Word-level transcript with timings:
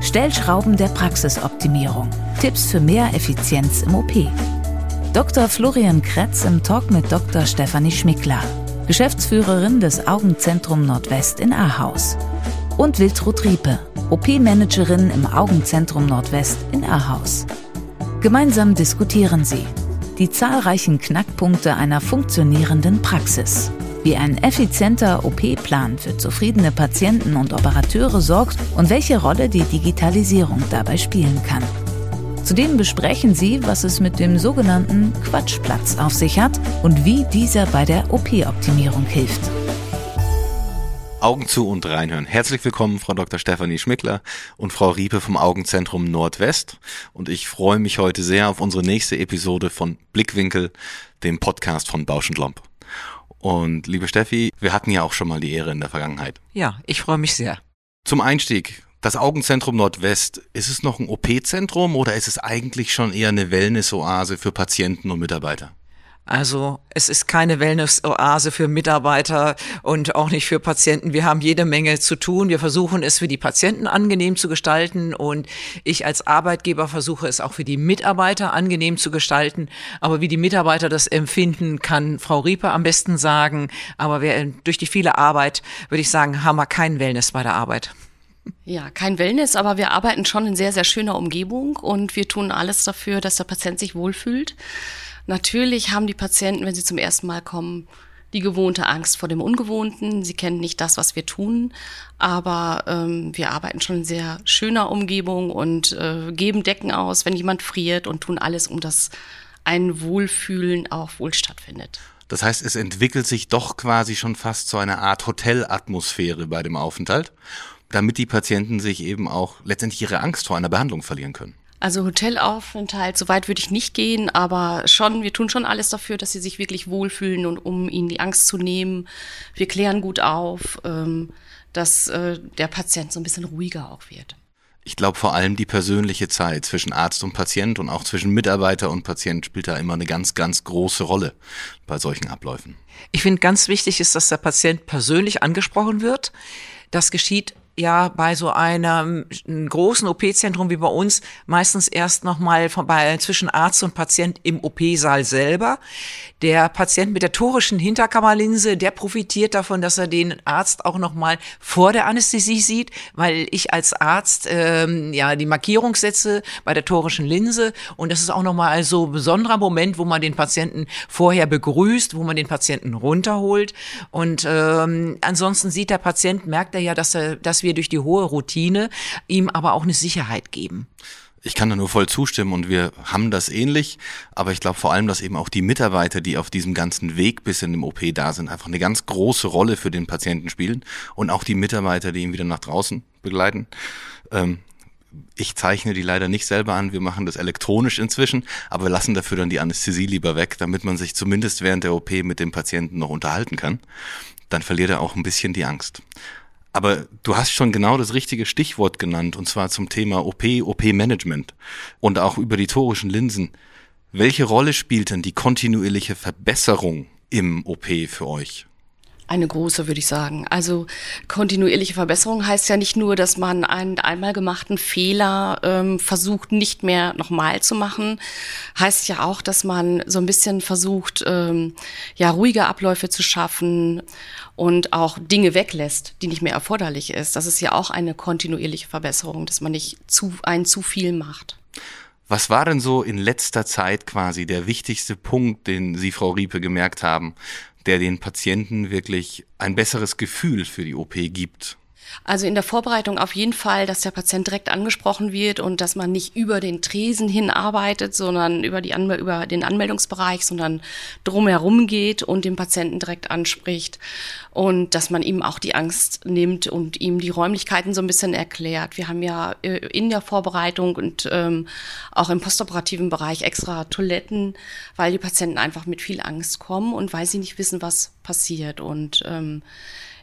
Stellschrauben 0.00 0.76
der 0.76 0.88
Praxisoptimierung, 0.88 2.08
Tipps 2.40 2.66
für 2.66 2.80
mehr 2.80 3.14
Effizienz 3.14 3.82
im 3.82 3.94
OP. 3.94 4.12
Dr. 5.12 5.48
Florian 5.48 6.02
Kretz 6.02 6.44
im 6.44 6.62
Talk 6.62 6.90
mit 6.90 7.10
Dr. 7.10 7.46
Stefanie 7.46 7.90
Schmickler, 7.90 8.42
Geschäftsführerin 8.86 9.80
des 9.80 10.06
Augenzentrum 10.06 10.86
Nordwest 10.86 11.40
in 11.40 11.52
Ahaus. 11.52 12.16
Und 12.76 12.98
Wiltrud 12.98 13.44
Riepe, 13.44 13.80
OP-Managerin 14.10 15.10
im 15.10 15.26
Augenzentrum 15.26 16.06
Nordwest 16.06 16.58
in 16.72 16.84
Ahaus. 16.84 17.46
Gemeinsam 18.20 18.74
diskutieren 18.74 19.44
sie 19.44 19.66
die 20.18 20.30
zahlreichen 20.30 20.98
Knackpunkte 20.98 21.74
einer 21.74 22.00
funktionierenden 22.00 23.02
Praxis. 23.02 23.70
Wie 24.04 24.16
ein 24.16 24.38
effizienter 24.38 25.24
OP-Plan 25.24 25.98
für 25.98 26.16
zufriedene 26.16 26.70
Patienten 26.70 27.36
und 27.36 27.52
Operateure 27.52 28.20
sorgt 28.20 28.56
und 28.76 28.90
welche 28.90 29.20
Rolle 29.20 29.48
die 29.48 29.64
Digitalisierung 29.64 30.62
dabei 30.70 30.96
spielen 30.96 31.42
kann. 31.42 31.64
Zudem 32.44 32.76
besprechen 32.76 33.34
sie, 33.34 33.62
was 33.66 33.84
es 33.84 34.00
mit 34.00 34.18
dem 34.18 34.38
sogenannten 34.38 35.12
Quatschplatz 35.24 35.98
auf 35.98 36.14
sich 36.14 36.38
hat 36.38 36.58
und 36.82 37.04
wie 37.04 37.26
dieser 37.32 37.66
bei 37.66 37.84
der 37.84 38.10
OP-Optimierung 38.12 39.04
hilft. 39.04 39.50
Augen 41.20 41.48
zu 41.48 41.68
und 41.68 41.84
reinhören. 41.84 42.26
Herzlich 42.26 42.64
willkommen, 42.64 43.00
Frau 43.00 43.12
Dr. 43.12 43.40
Stefanie 43.40 43.78
Schmickler 43.78 44.22
und 44.56 44.72
Frau 44.72 44.90
Riepe 44.90 45.20
vom 45.20 45.36
Augenzentrum 45.36 46.04
Nordwest. 46.04 46.78
Und 47.12 47.28
ich 47.28 47.48
freue 47.48 47.80
mich 47.80 47.98
heute 47.98 48.22
sehr 48.22 48.48
auf 48.48 48.60
unsere 48.60 48.84
nächste 48.84 49.18
Episode 49.18 49.68
von 49.68 49.98
Blickwinkel, 50.12 50.70
dem 51.24 51.40
Podcast 51.40 51.90
von 51.90 52.06
Bausch 52.06 52.30
und 52.30 52.38
Lomb. 52.38 52.62
Und 53.38 53.86
liebe 53.86 54.08
Steffi, 54.08 54.52
wir 54.58 54.72
hatten 54.72 54.90
ja 54.90 55.02
auch 55.02 55.12
schon 55.12 55.28
mal 55.28 55.40
die 55.40 55.52
Ehre 55.52 55.70
in 55.70 55.80
der 55.80 55.90
Vergangenheit. 55.90 56.40
Ja, 56.52 56.78
ich 56.86 57.00
freue 57.00 57.18
mich 57.18 57.34
sehr. 57.34 57.58
Zum 58.04 58.20
Einstieg, 58.20 58.82
das 59.00 59.16
Augenzentrum 59.16 59.76
Nordwest, 59.76 60.38
ist 60.52 60.68
es 60.68 60.82
noch 60.82 60.98
ein 60.98 61.08
OP-Zentrum 61.08 61.94
oder 61.94 62.14
ist 62.14 62.26
es 62.26 62.38
eigentlich 62.38 62.92
schon 62.92 63.12
eher 63.12 63.28
eine 63.28 63.50
Wellness-Oase 63.50 64.38
für 64.38 64.50
Patienten 64.50 65.10
und 65.10 65.20
Mitarbeiter? 65.20 65.72
Also 66.28 66.78
es 66.90 67.08
ist 67.08 67.26
keine 67.26 67.58
Wellness-Oase 67.58 68.50
für 68.50 68.68
Mitarbeiter 68.68 69.56
und 69.82 70.14
auch 70.14 70.30
nicht 70.30 70.44
für 70.44 70.60
Patienten. 70.60 71.14
Wir 71.14 71.24
haben 71.24 71.40
jede 71.40 71.64
Menge 71.64 71.98
zu 72.00 72.16
tun. 72.16 72.50
Wir 72.50 72.58
versuchen 72.58 73.02
es 73.02 73.18
für 73.18 73.28
die 73.28 73.38
Patienten 73.38 73.86
angenehm 73.86 74.36
zu 74.36 74.46
gestalten 74.46 75.14
und 75.14 75.46
ich 75.84 76.04
als 76.04 76.26
Arbeitgeber 76.26 76.86
versuche 76.86 77.26
es 77.28 77.40
auch 77.40 77.54
für 77.54 77.64
die 77.64 77.78
Mitarbeiter 77.78 78.52
angenehm 78.52 78.98
zu 78.98 79.10
gestalten. 79.10 79.70
Aber 80.02 80.20
wie 80.20 80.28
die 80.28 80.36
Mitarbeiter 80.36 80.90
das 80.90 81.06
empfinden, 81.06 81.78
kann 81.78 82.18
Frau 82.18 82.40
Rieper 82.40 82.74
am 82.74 82.82
besten 82.82 83.16
sagen. 83.16 83.68
Aber 83.96 84.20
wir, 84.20 84.52
durch 84.64 84.76
die 84.76 84.86
viele 84.86 85.16
Arbeit, 85.16 85.62
würde 85.88 86.02
ich 86.02 86.10
sagen, 86.10 86.44
haben 86.44 86.56
wir 86.56 86.66
kein 86.66 86.98
Wellness 86.98 87.32
bei 87.32 87.42
der 87.42 87.54
Arbeit. 87.54 87.94
Ja, 88.66 88.90
kein 88.90 89.18
Wellness, 89.18 89.56
aber 89.56 89.78
wir 89.78 89.92
arbeiten 89.92 90.26
schon 90.26 90.46
in 90.46 90.56
sehr, 90.56 90.72
sehr 90.72 90.84
schöner 90.84 91.16
Umgebung 91.16 91.76
und 91.76 92.16
wir 92.16 92.28
tun 92.28 92.50
alles 92.50 92.84
dafür, 92.84 93.22
dass 93.22 93.36
der 93.36 93.44
Patient 93.44 93.78
sich 93.78 93.94
wohlfühlt. 93.94 94.56
Natürlich 95.28 95.90
haben 95.90 96.08
die 96.08 96.14
Patienten, 96.14 96.66
wenn 96.66 96.74
sie 96.74 96.82
zum 96.82 96.98
ersten 96.98 97.28
Mal 97.28 97.40
kommen, 97.40 97.86
die 98.32 98.40
gewohnte 98.40 98.86
Angst 98.86 99.16
vor 99.16 99.28
dem 99.28 99.40
Ungewohnten. 99.40 100.24
Sie 100.24 100.34
kennen 100.34 100.58
nicht 100.58 100.80
das, 100.80 100.96
was 100.96 101.14
wir 101.14 101.24
tun, 101.24 101.72
aber 102.18 102.84
ähm, 102.86 103.30
wir 103.36 103.52
arbeiten 103.52 103.80
schon 103.80 103.98
in 103.98 104.04
sehr 104.04 104.38
schöner 104.44 104.90
Umgebung 104.90 105.50
und 105.50 105.92
äh, 105.92 106.32
geben 106.32 106.62
Decken 106.64 106.90
aus, 106.90 107.24
wenn 107.24 107.36
jemand 107.36 107.62
friert 107.62 108.06
und 108.06 108.22
tun 108.22 108.38
alles, 108.38 108.66
um 108.66 108.80
dass 108.80 109.10
ein 109.64 110.00
Wohlfühlen 110.00 110.90
auch 110.90 111.10
wohl 111.18 111.32
stattfindet. 111.32 112.00
Das 112.26 112.42
heißt, 112.42 112.62
es 112.62 112.74
entwickelt 112.74 113.26
sich 113.26 113.48
doch 113.48 113.76
quasi 113.76 114.16
schon 114.16 114.34
fast 114.34 114.68
zu 114.68 114.76
einer 114.76 114.98
Art 114.98 115.26
Hotelatmosphäre 115.26 116.48
bei 116.48 116.62
dem 116.62 116.76
Aufenthalt 116.76 117.32
damit 117.90 118.18
die 118.18 118.26
Patienten 118.26 118.80
sich 118.80 119.02
eben 119.02 119.28
auch 119.28 119.56
letztendlich 119.64 120.02
ihre 120.02 120.20
Angst 120.20 120.46
vor 120.46 120.56
einer 120.56 120.68
Behandlung 120.68 121.02
verlieren 121.02 121.32
können. 121.32 121.54
Also 121.80 122.04
Hotelaufenthalt, 122.04 123.16
so 123.16 123.28
weit 123.28 123.46
würde 123.46 123.60
ich 123.60 123.70
nicht 123.70 123.94
gehen, 123.94 124.30
aber 124.30 124.88
schon, 124.88 125.22
wir 125.22 125.32
tun 125.32 125.48
schon 125.48 125.64
alles 125.64 125.90
dafür, 125.90 126.16
dass 126.16 126.32
sie 126.32 126.40
sich 126.40 126.58
wirklich 126.58 126.88
wohlfühlen 126.88 127.46
und 127.46 127.58
um 127.58 127.88
ihnen 127.88 128.08
die 128.08 128.18
Angst 128.18 128.48
zu 128.48 128.58
nehmen. 128.58 129.08
Wir 129.54 129.68
klären 129.68 130.00
gut 130.00 130.18
auf, 130.18 130.80
ähm, 130.84 131.30
dass 131.72 132.08
äh, 132.08 132.40
der 132.58 132.66
Patient 132.66 133.12
so 133.12 133.20
ein 133.20 133.22
bisschen 133.22 133.44
ruhiger 133.44 133.92
auch 133.92 134.10
wird. 134.10 134.34
Ich 134.82 134.96
glaube 134.96 135.18
vor 135.18 135.34
allem 135.34 135.54
die 135.54 135.66
persönliche 135.66 136.28
Zeit 136.28 136.64
zwischen 136.64 136.94
Arzt 136.94 137.22
und 137.22 137.34
Patient 137.34 137.78
und 137.78 137.90
auch 137.90 138.04
zwischen 138.04 138.30
Mitarbeiter 138.30 138.90
und 138.90 139.02
Patient 139.02 139.44
spielt 139.44 139.68
da 139.68 139.76
immer 139.76 139.92
eine 139.92 140.06
ganz, 140.06 140.34
ganz 140.34 140.64
große 140.64 141.04
Rolle 141.04 141.34
bei 141.86 141.98
solchen 141.98 142.28
Abläufen. 142.28 142.74
Ich 143.12 143.22
finde 143.22 143.38
ganz 143.38 143.68
wichtig 143.68 144.00
ist, 144.00 144.14
dass 144.14 144.30
der 144.30 144.38
Patient 144.38 144.86
persönlich 144.86 145.42
angesprochen 145.42 146.00
wird. 146.00 146.32
Das 146.90 147.10
geschieht 147.10 147.54
ja 147.78 148.08
bei 148.08 148.34
so 148.34 148.50
einem 148.50 149.26
großen 149.46 150.08
OP-Zentrum 150.08 150.70
wie 150.70 150.76
bei 150.76 150.88
uns 150.88 151.20
meistens 151.46 151.88
erst 151.88 152.24
nochmal 152.24 152.68
bei, 152.68 153.16
zwischen 153.18 153.48
Arzt 153.48 153.82
und 153.82 153.94
Patient 153.94 154.40
im 154.42 154.62
OP-Saal 154.62 155.24
selber. 155.24 155.78
Der 156.42 156.68
Patient 156.68 157.12
mit 157.12 157.22
der 157.22 157.32
torischen 157.32 157.78
Hinterkammerlinse, 157.78 158.76
der 158.76 158.90
profitiert 158.90 159.54
davon, 159.54 159.80
dass 159.80 159.98
er 159.98 160.06
den 160.06 160.36
Arzt 160.44 160.84
auch 160.84 160.98
nochmal 160.98 161.38
vor 161.58 161.92
der 161.92 162.06
Anästhesie 162.06 162.60
sieht, 162.60 162.90
weil 163.14 163.46
ich 163.50 163.72
als 163.72 163.92
Arzt 163.92 164.46
ähm, 164.50 165.12
ja 165.12 165.36
die 165.36 165.46
Markierung 165.46 165.94
setze 165.96 166.42
bei 166.64 166.74
der 166.74 166.84
torischen 166.84 167.26
Linse 167.26 167.72
und 167.96 168.12
das 168.12 168.20
ist 168.20 168.30
auch 168.30 168.42
nochmal 168.42 168.70
ein 168.70 168.84
so 168.84 169.06
besonderer 169.06 169.56
Moment, 169.56 169.98
wo 169.98 170.04
man 170.04 170.20
den 170.20 170.34
Patienten 170.34 170.86
vorher 171.08 171.46
begrüßt, 171.46 172.14
wo 172.14 172.22
man 172.22 172.36
den 172.36 172.46
Patienten 172.46 172.94
runterholt 172.94 173.74
und 174.10 174.46
ähm, 174.48 175.18
ansonsten 175.20 175.70
sieht 175.70 175.90
der 175.90 175.98
Patient, 175.98 176.46
merkt 176.46 176.74
er 176.74 176.80
ja, 176.80 176.94
dass 176.94 177.14
er, 177.14 177.36
dass 177.36 177.62
wir 177.62 177.67
wir 177.68 177.74
durch 177.74 177.90
die 177.90 177.98
hohe 177.98 178.24
Routine 178.24 178.88
ihm 179.28 179.50
aber 179.50 179.74
auch 179.74 179.82
eine 179.82 179.92
Sicherheit 179.92 180.50
geben. 180.52 180.86
Ich 181.42 181.54
kann 181.54 181.70
da 181.70 181.76
nur 181.76 181.88
voll 181.88 182.08
zustimmen 182.08 182.52
und 182.52 182.68
wir 182.68 182.92
haben 183.04 183.30
das 183.30 183.48
ähnlich, 183.48 183.98
aber 184.34 184.50
ich 184.50 184.60
glaube 184.60 184.78
vor 184.78 184.92
allem, 184.92 185.06
dass 185.06 185.20
eben 185.20 185.36
auch 185.36 185.48
die 185.48 185.62
Mitarbeiter, 185.62 186.20
die 186.20 186.36
auf 186.36 186.50
diesem 186.50 186.74
ganzen 186.74 187.16
Weg 187.16 187.44
bis 187.44 187.62
in 187.62 187.72
dem 187.72 187.84
OP 187.84 188.00
da 188.12 188.32
sind, 188.32 188.48
einfach 188.48 188.66
eine 188.66 188.78
ganz 188.78 189.06
große 189.06 189.46
Rolle 189.46 189.76
für 189.76 189.90
den 189.90 190.06
Patienten 190.06 190.48
spielen 190.48 190.84
und 191.14 191.30
auch 191.30 191.44
die 191.44 191.54
Mitarbeiter, 191.54 192.10
die 192.10 192.22
ihn 192.22 192.32
wieder 192.32 192.44
nach 192.44 192.58
draußen 192.58 193.04
begleiten. 193.22 193.68
Ähm, 194.32 194.58
ich 195.36 195.54
zeichne 195.54 195.94
die 195.94 196.02
leider 196.02 196.28
nicht 196.28 196.46
selber 196.46 196.74
an, 196.74 196.92
wir 196.92 197.00
machen 197.00 197.24
das 197.24 197.36
elektronisch 197.36 197.98
inzwischen, 197.98 198.44
aber 198.68 198.86
wir 198.86 198.90
lassen 198.90 199.14
dafür 199.14 199.36
dann 199.36 199.50
die 199.50 199.60
Anästhesie 199.60 200.06
lieber 200.06 200.34
weg, 200.34 200.56
damit 200.58 200.84
man 200.84 200.96
sich 200.96 201.14
zumindest 201.14 201.62
während 201.62 201.84
der 201.84 201.94
OP 201.94 202.10
mit 202.10 202.40
dem 202.40 202.50
Patienten 202.50 202.98
noch 202.98 203.10
unterhalten 203.10 203.56
kann. 203.56 203.78
Dann 204.48 204.62
verliert 204.62 204.90
er 204.90 205.00
auch 205.00 205.14
ein 205.14 205.22
bisschen 205.22 205.52
die 205.52 205.64
Angst. 205.64 206.02
Aber 206.78 207.08
du 207.24 207.36
hast 207.36 207.50
schon 207.50 207.72
genau 207.72 207.98
das 207.98 208.14
richtige 208.14 208.46
Stichwort 208.46 209.00
genannt, 209.00 209.34
und 209.34 209.48
zwar 209.48 209.68
zum 209.68 209.88
Thema 209.88 210.24
OP, 210.24 210.44
OP-Management 210.44 211.54
und 211.98 212.20
auch 212.20 212.38
über 212.38 212.56
die 212.56 212.68
torischen 212.68 213.10
Linsen. 213.10 213.50
Welche 214.12 214.44
Rolle 214.44 214.72
spielt 214.72 215.10
denn 215.10 215.20
die 215.20 215.32
kontinuierliche 215.32 216.14
Verbesserung 216.14 217.08
im 217.30 217.66
OP 217.66 217.86
für 218.06 218.28
euch? 218.28 218.66
Eine 219.28 219.46
große, 219.46 219.86
würde 219.86 219.98
ich 219.98 220.06
sagen. 220.06 220.46
Also 220.48 220.86
kontinuierliche 221.28 221.92
Verbesserung 221.92 222.46
heißt 222.46 222.70
ja 222.70 222.78
nicht 222.78 222.96
nur, 222.96 223.14
dass 223.14 223.36
man 223.36 223.62
einen 223.62 223.98
einmal 223.98 224.32
gemachten 224.32 224.78
Fehler 224.78 225.60
ähm, 225.62 225.98
versucht, 225.98 226.50
nicht 226.50 226.82
mehr 226.82 227.12
nochmal 227.12 227.60
zu 227.60 227.74
machen. 227.74 228.20
Heißt 228.78 229.06
ja 229.06 229.22
auch, 229.22 229.42
dass 229.42 229.64
man 229.64 230.02
so 230.06 230.18
ein 230.18 230.24
bisschen 230.24 230.62
versucht, 230.62 231.24
ähm, 231.26 231.74
ja, 232.16 232.30
ruhige 232.30 232.64
Abläufe 232.64 233.10
zu 233.10 233.22
schaffen 233.22 234.02
und 234.56 234.94
auch 234.94 235.18
Dinge 235.20 235.52
weglässt, 235.52 236.14
die 236.22 236.28
nicht 236.28 236.40
mehr 236.40 236.54
erforderlich 236.54 237.12
ist. 237.12 237.36
Das 237.36 237.44
ist 237.44 237.60
ja 237.60 237.72
auch 237.72 237.90
eine 237.90 238.14
kontinuierliche 238.14 238.88
Verbesserung, 238.88 239.44
dass 239.44 239.60
man 239.60 239.72
nicht 239.72 239.98
zu, 240.10 240.32
ein 240.42 240.64
zu 240.64 240.80
viel 240.80 241.12
macht. 241.12 241.58
Was 242.28 242.50
war 242.50 242.66
denn 242.66 242.78
so 242.78 243.02
in 243.02 243.16
letzter 243.16 243.64
Zeit 243.64 244.06
quasi 244.06 244.44
der 244.44 244.66
wichtigste 244.66 245.16
Punkt, 245.16 245.66
den 245.66 245.96
Sie, 245.96 246.12
Frau 246.12 246.30
Riepe, 246.30 246.60
gemerkt 246.60 247.02
haben, 247.02 247.34
der 247.86 247.98
den 247.98 248.18
Patienten 248.18 248.90
wirklich 248.90 249.46
ein 249.58 249.74
besseres 249.74 250.16
Gefühl 250.16 250.64
für 250.64 250.84
die 250.84 250.94
OP 250.94 251.14
gibt? 251.14 251.77
Also 252.24 252.46
in 252.46 252.54
der 252.54 252.62
Vorbereitung 252.62 253.18
auf 253.18 253.34
jeden 253.34 253.52
Fall, 253.52 253.86
dass 253.86 254.00
der 254.00 254.10
Patient 254.10 254.46
direkt 254.46 254.68
angesprochen 254.68 255.32
wird 255.32 255.60
und 255.60 255.80
dass 255.80 255.96
man 255.96 256.12
nicht 256.12 256.36
über 256.36 256.60
den 256.60 256.82
Tresen 256.82 257.28
hinarbeitet, 257.28 258.14
sondern 258.14 258.64
über, 258.64 258.80
die 258.80 258.94
Anmel 258.94 259.18
über 259.18 259.46
den 259.46 259.64
Anmeldungsbereich, 259.64 260.44
sondern 260.44 260.82
drumherum 261.24 261.86
geht 261.86 262.22
und 262.22 262.44
den 262.44 262.56
Patienten 262.56 262.98
direkt 262.98 263.30
anspricht 263.30 263.98
und 264.50 264.94
dass 264.94 265.10
man 265.10 265.22
ihm 265.22 265.42
auch 265.42 265.58
die 265.58 265.74
Angst 265.74 266.24
nimmt 266.24 266.66
und 266.66 267.00
ihm 267.00 267.20
die 267.20 267.30
Räumlichkeiten 267.30 267.94
so 267.94 268.00
ein 268.00 268.06
bisschen 268.06 268.34
erklärt. 268.34 268.96
Wir 268.96 269.08
haben 269.08 269.22
ja 269.22 269.54
äh, 269.62 269.78
in 269.88 270.10
der 270.10 270.20
Vorbereitung 270.20 270.96
und 270.96 271.28
ähm, 271.30 271.68
auch 272.12 272.28
im 272.30 272.40
postoperativen 272.40 273.08
Bereich 273.08 273.42
extra 273.42 273.84
Toiletten, 273.84 274.54
weil 274.96 275.12
die 275.12 275.18
Patienten 275.18 275.58
einfach 275.58 275.86
mit 275.86 276.02
viel 276.02 276.20
Angst 276.20 276.58
kommen 276.58 276.92
und 276.92 277.12
weil 277.12 277.26
sie 277.26 277.38
nicht 277.38 277.58
wissen, 277.58 277.82
was 277.82 278.12
passiert 278.22 278.80
und 278.80 279.22
ähm, 279.26 279.62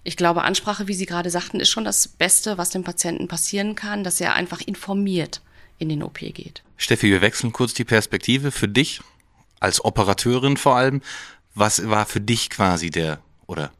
ich 0.06 0.16
glaube, 0.18 0.44
Ansprache, 0.44 0.88
wie 0.88 0.94
Sie 0.94 1.08
gerade 1.08 1.32
sagten, 1.32 1.60
ist 1.60 1.70
schon 1.70 1.84
das 1.84 2.08
Beste, 2.08 2.60
was 2.60 2.70
dem 2.70 2.84
Patienten 2.84 3.28
passieren 3.28 3.74
kann, 3.74 4.04
dass 4.04 4.22
er 4.22 4.36
einfach 4.36 4.62
informiert 4.62 5.42
in 5.80 5.90
den 5.90 6.04
OP 6.04 6.20
geht. 6.20 6.64
Steffi, 6.78 7.10
wir 7.10 7.22
wechseln 7.22 7.52
kurz 7.52 7.74
die 7.74 7.84
Perspektive 7.84 8.52
für 8.52 8.68
dich 8.68 9.02
als 9.60 9.84
Operateurin 9.84 10.58
vor 10.58 10.76
allem. 10.76 11.02
Was 11.56 11.90
war 11.90 12.06
für 12.06 12.22
dich 12.22 12.52
quasi 12.52 12.92
der 12.92 13.20
oder 13.48 13.72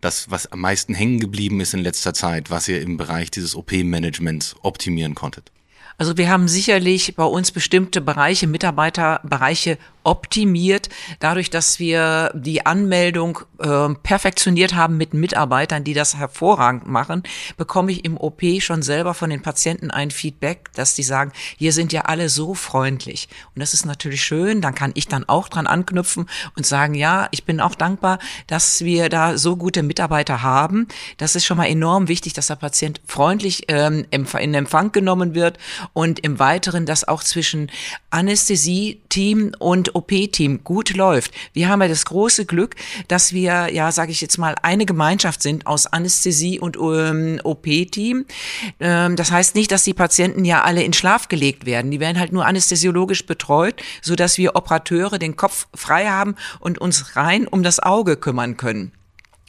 das, 0.00 0.30
was 0.30 0.50
am 0.50 0.60
meisten 0.60 0.94
hängen 0.94 1.20
geblieben 1.20 1.60
ist 1.60 1.74
in 1.74 1.80
letzter 1.80 2.12
Zeit, 2.12 2.50
was 2.50 2.66
ihr 2.66 2.82
im 2.82 2.96
Bereich 2.96 3.30
dieses 3.30 3.54
OP-Managements 3.54 4.56
optimieren 4.62 5.14
konntet? 5.14 5.52
Also 5.96 6.16
wir 6.16 6.28
haben 6.28 6.48
sicherlich 6.48 7.14
bei 7.14 7.24
uns 7.24 7.52
bestimmte 7.52 8.00
Bereiche, 8.00 8.46
Mitarbeiterbereiche 8.46 9.78
optimiert, 10.08 10.88
dadurch, 11.20 11.50
dass 11.50 11.78
wir 11.78 12.32
die 12.34 12.64
Anmeldung 12.64 13.40
äh, 13.58 13.90
perfektioniert 14.02 14.74
haben 14.74 14.96
mit 14.96 15.12
Mitarbeitern, 15.12 15.84
die 15.84 15.92
das 15.92 16.16
hervorragend 16.16 16.86
machen, 16.86 17.24
bekomme 17.58 17.92
ich 17.92 18.06
im 18.06 18.16
OP 18.16 18.42
schon 18.60 18.80
selber 18.80 19.12
von 19.12 19.28
den 19.28 19.42
Patienten 19.42 19.90
ein 19.90 20.10
Feedback, 20.10 20.70
dass 20.74 20.94
die 20.94 21.02
sagen, 21.02 21.32
hier 21.58 21.74
sind 21.74 21.92
ja 21.92 22.02
alle 22.02 22.30
so 22.30 22.54
freundlich. 22.54 23.28
Und 23.54 23.60
das 23.60 23.74
ist 23.74 23.84
natürlich 23.84 24.24
schön, 24.24 24.62
dann 24.62 24.74
kann 24.74 24.92
ich 24.94 25.08
dann 25.08 25.28
auch 25.28 25.50
dran 25.50 25.66
anknüpfen 25.66 26.26
und 26.56 26.64
sagen, 26.64 26.94
ja, 26.94 27.28
ich 27.30 27.44
bin 27.44 27.60
auch 27.60 27.74
dankbar, 27.74 28.18
dass 28.46 28.82
wir 28.82 29.10
da 29.10 29.36
so 29.36 29.56
gute 29.56 29.82
Mitarbeiter 29.82 30.42
haben. 30.42 30.88
Das 31.18 31.36
ist 31.36 31.44
schon 31.44 31.58
mal 31.58 31.66
enorm 31.66 32.08
wichtig, 32.08 32.32
dass 32.32 32.46
der 32.46 32.56
Patient 32.56 33.02
freundlich 33.06 33.64
ähm, 33.68 34.06
in 34.10 34.54
Empfang 34.54 34.90
genommen 34.90 35.34
wird 35.34 35.58
und 35.92 36.20
im 36.20 36.38
Weiteren, 36.38 36.86
dass 36.86 37.06
auch 37.06 37.22
zwischen 37.22 37.70
Anästhesie-Team 38.08 39.52
und 39.58 39.94
OP-Team 39.98 40.64
gut 40.64 40.94
läuft. 40.96 41.32
Wir 41.52 41.68
haben 41.68 41.82
ja 41.82 41.88
das 41.88 42.04
große 42.04 42.46
Glück, 42.46 42.76
dass 43.08 43.32
wir, 43.32 43.72
ja, 43.72 43.90
sage 43.92 44.12
ich 44.12 44.20
jetzt 44.20 44.38
mal, 44.38 44.54
eine 44.62 44.86
Gemeinschaft 44.86 45.42
sind 45.42 45.66
aus 45.66 45.86
Anästhesie 45.86 46.60
und 46.60 46.76
ähm, 46.76 47.40
OP-Team. 47.42 48.24
Ähm, 48.80 49.16
das 49.16 49.30
heißt 49.30 49.54
nicht, 49.54 49.70
dass 49.72 49.84
die 49.84 49.94
Patienten 49.94 50.44
ja 50.44 50.62
alle 50.62 50.82
in 50.82 50.92
Schlaf 50.92 51.28
gelegt 51.28 51.66
werden. 51.66 51.90
Die 51.90 52.00
werden 52.00 52.18
halt 52.18 52.32
nur 52.32 52.46
anästhesiologisch 52.46 53.26
betreut, 53.26 53.82
so 54.02 54.14
dass 54.14 54.38
wir 54.38 54.56
Operateure 54.56 55.18
den 55.18 55.36
Kopf 55.36 55.66
frei 55.74 56.06
haben 56.06 56.36
und 56.60 56.78
uns 56.78 57.16
rein 57.16 57.46
um 57.46 57.62
das 57.62 57.80
Auge 57.80 58.16
kümmern 58.16 58.56
können. 58.56 58.92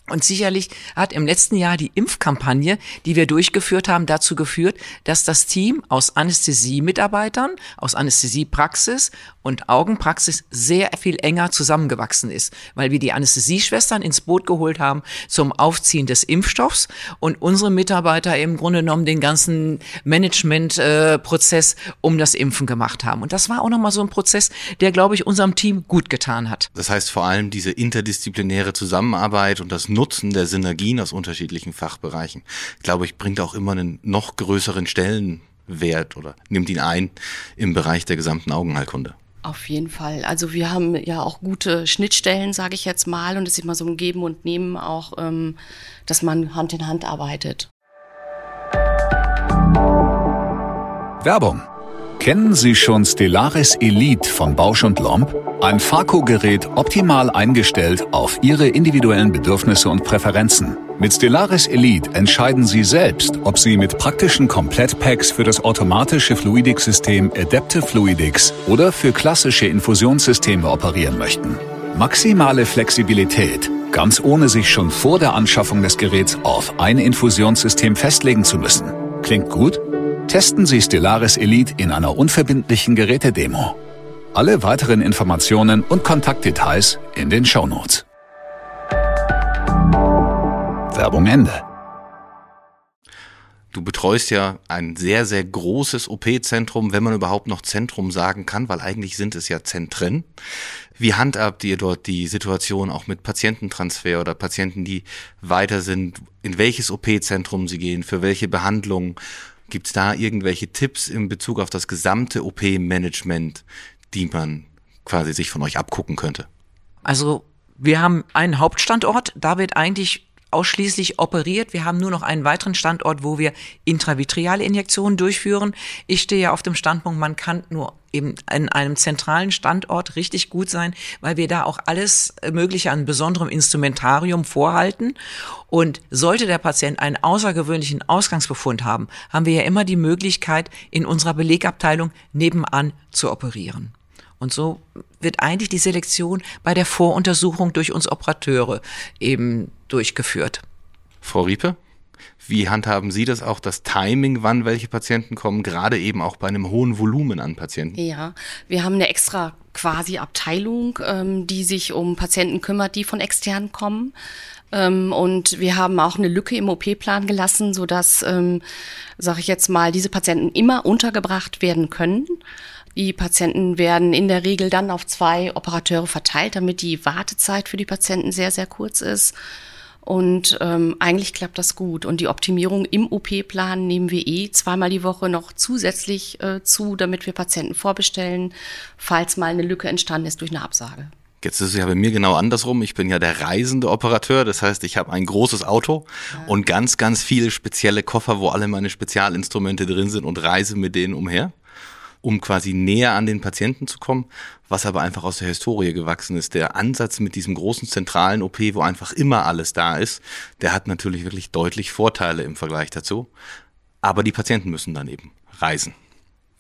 Und 0.10 0.24
sicherlich 0.24 0.70
hat 0.96 1.14
im 1.14 1.26
letzten 1.26 1.56
Jahr 1.56 1.78
die 1.78 1.92
Impfkampagne, 1.96 2.78
die 3.06 3.16
wir 3.16 3.28
durchgeführt 3.28 3.88
haben, 3.88 4.06
dazu 4.06 4.36
geführt, 4.36 4.78
dass 5.04 5.24
das 5.24 5.46
Team 5.46 5.84
aus 5.90 6.16
Anästhesie-Mitarbeitern, 6.16 7.52
aus 7.78 7.96
Anästhesiepraxis 7.96 9.12
und 9.42 9.70
Augenpraxis 9.70 10.44
sehr 10.52 10.92
viel 11.00 11.18
enger 11.22 11.52
zusammengewachsen 11.52 12.30
ist, 12.30 12.54
weil 12.76 12.92
wir 12.92 13.00
die 13.00 13.12
Anästhesieschwestern 13.14 14.02
ins 14.02 14.22
Boot 14.22 14.46
geholt 14.46 14.80
haben 14.80 15.02
zum 15.28 15.52
Aufziehen 15.52 16.06
des 16.06 16.24
Impfstoffs 16.24 16.88
und 17.20 17.42
unsere 17.42 17.72
Mitarbeiter 17.72 18.38
im 18.38 18.58
Grunde 18.58 18.80
genommen 18.80 19.06
den 19.06 19.20
ganzen 19.20 19.80
Managementprozess 20.04 21.74
äh, 21.74 21.92
um 22.02 22.18
das 22.18 22.34
Impfen 22.34 22.68
gemacht 22.68 23.04
haben. 23.04 23.22
Und 23.22 23.34
das 23.34 23.50
war 23.50 23.62
auch 23.62 23.70
nochmal 23.70 23.92
so 23.92 24.02
ein 24.02 24.10
Prozess, 24.10 24.50
der, 24.82 24.92
glaube 24.92 25.16
ich, 25.16 25.26
unserem 25.26 25.56
Team 25.56 25.86
gut 25.88 26.10
getan 26.10 26.50
hat. 26.50 26.70
Das 26.76 26.90
heißt 26.90 27.10
vor 27.10 27.24
allem 27.26 27.50
diese 27.50 27.72
interdisziplinäre 27.72 28.74
Zusammenarbeit 28.74 29.62
und 29.62 29.72
das 29.72 29.90
Nutzen 30.00 30.32
der 30.32 30.46
Synergien 30.46 31.02
aus 31.02 31.12
unterschiedlichen 31.12 31.74
Fachbereichen, 31.74 32.44
glaube 32.84 33.04
ich, 33.04 33.18
bringt 33.18 33.42
auch 33.42 33.54
immer 33.54 33.74
einen 33.74 34.00
noch 34.02 34.38
größeren 34.38 34.88
Stellenwert 34.88 36.16
oder 36.16 36.38
nimmt 36.48 36.70
ihn 36.70 36.80
ein 36.80 37.10
im 37.58 37.74
Bereich 37.74 38.06
der 38.06 38.16
gesamten 38.16 38.54
Augenheilkunde. 38.54 39.16
Auf 39.42 39.68
jeden 39.68 39.90
Fall. 39.90 40.24
Also 40.24 40.54
wir 40.54 40.72
haben 40.72 40.96
ja 40.96 41.22
auch 41.22 41.42
gute 41.42 41.86
Schnittstellen, 41.86 42.54
sage 42.54 42.76
ich 42.76 42.86
jetzt 42.86 43.08
mal, 43.08 43.36
und 43.36 43.46
es 43.46 43.58
ist 43.58 43.66
immer 43.66 43.76
so 43.76 43.86
ein 43.86 43.98
Geben 43.98 44.24
und 44.24 44.46
Nehmen 44.46 44.78
auch, 44.78 45.12
ähm, 45.18 45.58
dass 46.06 46.22
man 46.22 46.56
Hand 46.56 46.72
in 46.72 46.88
Hand 46.88 47.04
arbeitet. 47.04 47.70
Werbung 51.26 51.62
Kennen 52.20 52.54
Sie 52.54 52.76
schon 52.76 53.06
Stellaris 53.06 53.76
Elite 53.80 54.30
von 54.30 54.54
Bausch 54.54 54.84
und 54.84 55.00
Lomb? 55.00 55.34
Ein 55.62 55.80
Farco-Gerät 55.80 56.68
optimal 56.76 57.30
eingestellt 57.30 58.06
auf 58.12 58.40
Ihre 58.42 58.68
individuellen 58.68 59.32
Bedürfnisse 59.32 59.90
und 59.90 60.04
Präferenzen. 60.04 60.76
Mit 61.00 61.14
Stellaris 61.14 61.68
Elite 61.68 62.14
entscheiden 62.14 62.68
Sie 62.68 62.84
selbst, 62.84 63.40
ob 63.46 63.58
Sie 63.58 63.78
mit 63.78 63.98
praktischen 63.98 64.50
Komplettpacks 64.50 65.32
für 65.32 65.46
das 65.46 65.64
automatische 65.64 66.36
Fluidics-System 66.36 67.32
Adaptive 67.38 67.84
Fluidics 67.84 68.54
oder 68.68 68.92
für 68.92 69.14
klassische 69.14 69.68
Infusionssysteme 69.68 70.70
operieren 70.70 71.18
möchten. 71.18 71.58
Maximale 71.98 72.66
Flexibilität, 72.66 73.72
ganz 73.94 74.22
ohne 74.22 74.50
sich 74.50 74.70
schon 74.70 74.92
vor 74.92 75.20
der 75.20 75.36
Anschaffung 75.36 75.82
des 75.82 75.98
Geräts 75.98 76.38
auf 76.44 76.82
ein 76.82 76.98
Infusionssystem 76.98 77.96
festlegen 77.96 78.44
zu 78.44 78.58
müssen. 78.58 78.92
Klingt 79.22 79.50
gut? 79.50 79.80
Testen 80.30 80.68
Sie 80.68 80.80
Stellaris 80.80 81.38
Elite 81.38 81.74
in 81.78 81.92
einer 81.92 82.16
unverbindlichen 82.16 82.96
Gerätedemo. 82.96 83.76
Alle 84.36 84.62
weiteren 84.62 85.02
Informationen 85.02 85.82
und 85.82 86.04
Kontaktdetails 86.04 87.00
in 87.16 87.32
den 87.32 87.46
Shownotes. 87.46 88.06
Werbung 90.96 91.26
Ende. 91.26 91.64
Du 93.74 93.82
betreust 93.82 94.30
ja 94.30 94.60
ein 94.68 94.96
sehr, 94.96 95.26
sehr 95.26 95.44
großes 95.44 96.08
OP-Zentrum, 96.08 96.94
wenn 96.94 97.02
man 97.02 97.16
überhaupt 97.16 97.48
noch 97.48 97.64
Zentrum 97.64 98.12
sagen 98.12 98.46
kann, 98.46 98.70
weil 98.70 98.82
eigentlich 98.82 99.18
sind 99.18 99.34
es 99.34 99.50
ja 99.50 99.64
Zentren. 99.64 100.26
Wie 100.96 101.16
handhabt 101.16 101.64
ihr 101.64 101.78
dort 101.78 102.06
die 102.06 102.28
Situation 102.28 102.92
auch 102.92 103.08
mit 103.08 103.24
Patiententransfer 103.24 104.22
oder 104.22 104.36
Patienten, 104.36 104.86
die 104.86 105.06
weiter 105.42 105.82
sind, 105.82 106.22
in 106.44 106.60
welches 106.60 106.92
OP-Zentrum 106.92 107.68
sie 107.68 107.80
gehen, 107.80 108.04
für 108.04 108.22
welche 108.22 108.48
Behandlungen? 108.48 109.16
Gibt 109.70 109.88
es 109.88 109.94
da 109.94 110.14
irgendwelche 110.14 110.68
Tipps 110.68 111.08
in 111.08 111.30
Bezug 111.30 111.60
auf 111.60 111.70
das 111.70 111.88
gesamte 111.88 112.44
OP-Management, 112.44 113.64
die 114.14 114.28
man 114.28 114.66
quasi 115.06 115.34
sich 115.34 115.50
von 115.50 115.62
euch 115.62 115.78
abgucken 115.78 116.16
könnte? 116.16 116.48
Also 117.04 117.46
wir 117.78 118.02
haben 118.02 118.24
einen 118.34 118.60
Hauptstandort, 118.60 119.34
da 119.36 119.58
wird 119.58 119.78
eigentlich 119.78 120.28
ausschließlich 120.52 121.20
operiert. 121.20 121.74
Wir 121.74 121.86
haben 121.86 121.98
nur 121.98 122.12
noch 122.12 122.24
einen 122.24 122.44
weiteren 122.44 122.74
Standort, 122.74 123.24
wo 123.24 123.38
wir 123.38 123.54
intravitreale 123.86 124.64
Injektionen 124.64 125.18
durchführen. 125.18 125.76
Ich 126.08 126.22
stehe 126.22 126.42
ja 126.42 126.52
auf 126.52 126.64
dem 126.64 126.76
Standpunkt, 126.76 127.20
man 127.20 127.36
kann 127.36 127.64
nur 127.70 127.94
eben 128.12 128.36
an 128.46 128.70
einem 128.70 128.96
zentralen 128.96 129.52
Standort 129.52 130.16
richtig 130.16 130.50
gut 130.50 130.70
sein, 130.70 130.94
weil 131.22 131.38
wir 131.38 131.48
da 131.48 131.64
auch 131.64 131.80
alles 131.86 132.34
Mögliche 132.52 132.92
an 132.92 133.06
besonderem 133.06 133.50
Instrumentarium 133.50 134.46
vorhalten. 134.46 135.16
Und 135.68 136.02
sollte 136.10 136.48
der 136.48 136.58
Patient 136.58 137.00
einen 137.00 137.18
außergewöhnlichen 137.18 138.02
Ausgangsbefund 138.08 138.84
haben, 138.84 139.08
haben 139.30 139.46
wir 139.46 139.54
ja 139.54 139.64
immer 139.64 139.86
die 139.86 139.96
Möglichkeit, 139.96 140.70
in 140.90 141.06
unserer 141.06 141.36
Belegabteilung 141.36 142.12
nebenan 142.34 142.94
zu 143.12 143.32
operieren. 143.32 143.94
Und 144.40 144.54
so 144.54 144.80
wird 145.20 145.42
eigentlich 145.42 145.70
die 145.70 145.78
Selektion 145.78 146.42
bei 146.64 146.74
der 146.74 146.86
Voruntersuchung 146.86 147.74
durch 147.74 147.92
uns 147.92 148.10
Operateure 148.10 148.82
eben 149.20 149.72
durchgeführt. 149.90 150.62
Frau 151.22 151.42
Riepe? 151.42 151.76
Wie 152.50 152.68
handhaben 152.68 153.12
Sie 153.12 153.26
das 153.26 153.44
auch, 153.44 153.60
das 153.60 153.84
Timing, 153.84 154.42
wann 154.42 154.66
welche 154.66 154.88
Patienten 154.88 155.36
kommen, 155.36 155.62
gerade 155.62 156.00
eben 156.00 156.22
auch 156.22 156.36
bei 156.36 156.48
einem 156.48 156.72
hohen 156.72 156.98
Volumen 156.98 157.40
an 157.40 157.56
Patienten? 157.56 158.00
Ja, 158.00 158.34
wir 158.68 158.84
haben 158.84 158.96
eine 158.96 159.08
extra 159.08 159.54
quasi 159.74 160.18
Abteilung, 160.18 160.98
ähm, 161.06 161.46
die 161.46 161.64
sich 161.64 161.94
um 161.94 162.16
Patienten 162.16 162.60
kümmert, 162.60 162.96
die 162.96 163.04
von 163.04 163.20
extern 163.20 163.72
kommen. 163.72 164.14
Ähm, 164.72 165.14
und 165.14 165.60
wir 165.60 165.76
haben 165.76 166.00
auch 166.00 166.18
eine 166.18 166.28
Lücke 166.28 166.56
im 166.56 166.70
OP-Plan 166.70 167.28
gelassen, 167.28 167.74
sodass, 167.76 168.24
ähm, 168.24 168.62
sage 169.20 169.42
ich 169.42 169.48
jetzt 169.48 169.70
mal, 169.70 169.92
diese 169.92 170.10
Patienten 170.10 170.50
immer 170.50 170.88
untergebracht 170.88 171.62
werden 171.62 171.92
können. 171.92 172.26
Die 172.96 173.14
Patienten 173.14 173.78
werden 173.78 174.14
in 174.14 174.28
der 174.28 174.44
Regel 174.44 174.70
dann 174.70 174.90
auf 174.90 175.06
zwei 175.06 175.56
Operateure 175.56 176.08
verteilt, 176.08 176.56
damit 176.56 176.82
die 176.82 177.06
Wartezeit 177.06 177.70
für 177.70 177.78
die 177.78 177.86
Patienten 177.86 178.32
sehr, 178.32 178.50
sehr 178.50 178.66
kurz 178.66 179.02
ist. 179.02 179.36
Und 180.10 180.58
ähm, 180.60 180.96
eigentlich 180.98 181.34
klappt 181.34 181.60
das 181.60 181.76
gut. 181.76 182.04
Und 182.04 182.20
die 182.20 182.28
Optimierung 182.28 182.86
im 182.86 183.12
OP-Plan 183.12 183.86
nehmen 183.86 184.10
wir 184.10 184.26
eh 184.26 184.50
zweimal 184.50 184.90
die 184.90 185.04
Woche 185.04 185.30
noch 185.30 185.54
zusätzlich 185.54 186.42
äh, 186.42 186.64
zu, 186.64 186.96
damit 186.96 187.28
wir 187.28 187.34
Patienten 187.34 187.76
vorbestellen, 187.76 188.52
falls 188.98 189.38
mal 189.38 189.52
eine 189.52 189.62
Lücke 189.62 189.88
entstanden 189.88 190.26
ist 190.26 190.42
durch 190.42 190.50
eine 190.50 190.64
Absage. 190.64 191.12
Jetzt 191.44 191.62
ist 191.62 191.70
es 191.70 191.76
ja 191.76 191.86
bei 191.86 191.94
mir 191.94 192.10
genau 192.10 192.34
andersrum. 192.34 192.82
Ich 192.82 192.96
bin 192.96 193.08
ja 193.08 193.20
der 193.20 193.42
reisende 193.42 193.88
Operateur. 193.88 194.46
Das 194.46 194.64
heißt, 194.64 194.84
ich 194.84 194.98
habe 194.98 195.12
ein 195.12 195.28
großes 195.28 195.64
Auto 195.64 196.08
ja. 196.34 196.44
und 196.48 196.66
ganz, 196.66 196.98
ganz 196.98 197.22
viele 197.22 197.52
spezielle 197.52 198.02
Koffer, 198.02 198.40
wo 198.40 198.50
alle 198.50 198.68
meine 198.68 198.90
Spezialinstrumente 198.90 199.86
drin 199.86 200.10
sind 200.10 200.26
und 200.26 200.42
reise 200.42 200.76
mit 200.76 200.96
denen 200.96 201.14
umher, 201.14 201.54
um 202.22 202.42
quasi 202.42 202.74
näher 202.74 203.14
an 203.14 203.26
den 203.26 203.42
Patienten 203.42 203.88
zu 203.88 203.98
kommen, 204.00 204.26
was 204.68 204.86
aber 204.86 205.02
einfach 205.02 205.24
aus 205.24 205.38
der 205.38 205.48
Historie 205.48 205.94
gewachsen 205.94 206.38
ist. 206.38 206.54
Der 206.54 206.76
Ansatz 206.76 207.20
mit 207.20 207.36
diesem 207.36 207.56
großen 207.56 207.88
zentralen 207.88 208.42
OP, 208.42 208.60
wo 208.74 208.82
einfach 208.82 209.14
immer 209.14 209.46
alles 209.46 209.74
da 209.74 209.98
ist, 209.98 210.22
der 210.62 210.74
hat 210.74 210.88
natürlich 210.88 211.24
wirklich 211.24 211.52
deutlich 211.52 211.92
Vorteile 211.92 212.44
im 212.44 212.56
Vergleich 212.56 212.90
dazu. 212.90 213.30
Aber 214.02 214.24
die 214.24 214.32
Patienten 214.32 214.70
müssen 214.70 214.94
dann 214.94 215.08
eben 215.08 215.32
reisen. 215.60 215.94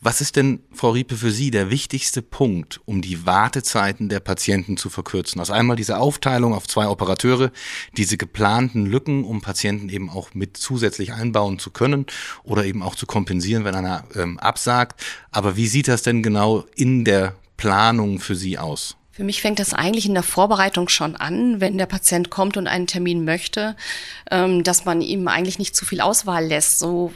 Was 0.02 0.22
ist 0.22 0.38
denn, 0.38 0.62
Frau 0.72 0.92
Riepe, 0.92 1.18
für 1.18 1.32
Sie 1.32 1.52
der 1.52 1.70
wichtigste 1.70 2.22
Punkt, 2.22 2.80
um 2.86 3.02
die 3.02 3.26
Wartezeiten 3.26 4.08
der 4.08 4.22
Patienten 4.22 4.78
zu 4.78 4.90
verkürzen? 4.90 5.42
Also 5.42 5.52
einmal 5.52 5.76
diese 5.76 5.98
Aufteilung 5.98 6.54
auf 6.54 6.68
zwei 6.68 6.88
Operateure, 6.88 7.52
diese 7.98 8.16
geplanten 8.16 8.86
Lücken, 8.86 9.26
um 9.26 9.42
Patienten 9.42 9.90
eben 9.90 10.10
auch 10.10 10.34
mit 10.34 10.56
zusätzlich 10.56 11.12
einbauen 11.12 11.60
zu 11.60 11.72
können 11.72 12.06
oder 12.44 12.64
eben 12.64 12.82
auch 12.82 12.96
zu 12.96 13.08
kompensieren, 13.08 13.66
wenn 13.66 13.76
einer 13.76 14.06
ähm, 14.16 14.40
absagt. 14.40 15.04
Aber 15.32 15.58
wie 15.58 15.68
sieht 15.68 15.90
das 15.90 16.02
denn 16.02 16.24
genau 16.24 16.64
in 16.76 17.04
der 17.04 17.36
Planung 17.58 18.20
für 18.20 18.36
Sie 18.36 18.58
aus? 18.58 18.99
Für 19.20 19.26
mich 19.26 19.42
fängt 19.42 19.60
das 19.60 19.74
eigentlich 19.74 20.06
in 20.06 20.14
der 20.14 20.24
Vorbereitung 20.24 20.88
schon 20.88 21.18
an, 21.18 21.60
wenn 21.60 21.78
der 21.78 21.88
Patient 21.88 22.30
kommt 22.30 22.56
und 22.56 22.68
einen 22.68 22.88
Termin 22.88 23.26
möchte, 23.26 23.76
ähm, 24.32 24.64
dass 24.64 24.86
man 24.86 25.02
ihm 25.02 25.28
eigentlich 25.28 25.60
nicht 25.60 25.76
zu 25.76 25.84
viel 25.84 26.00
Auswahl 26.00 26.46
lässt, 26.46 26.80
so 26.80 27.12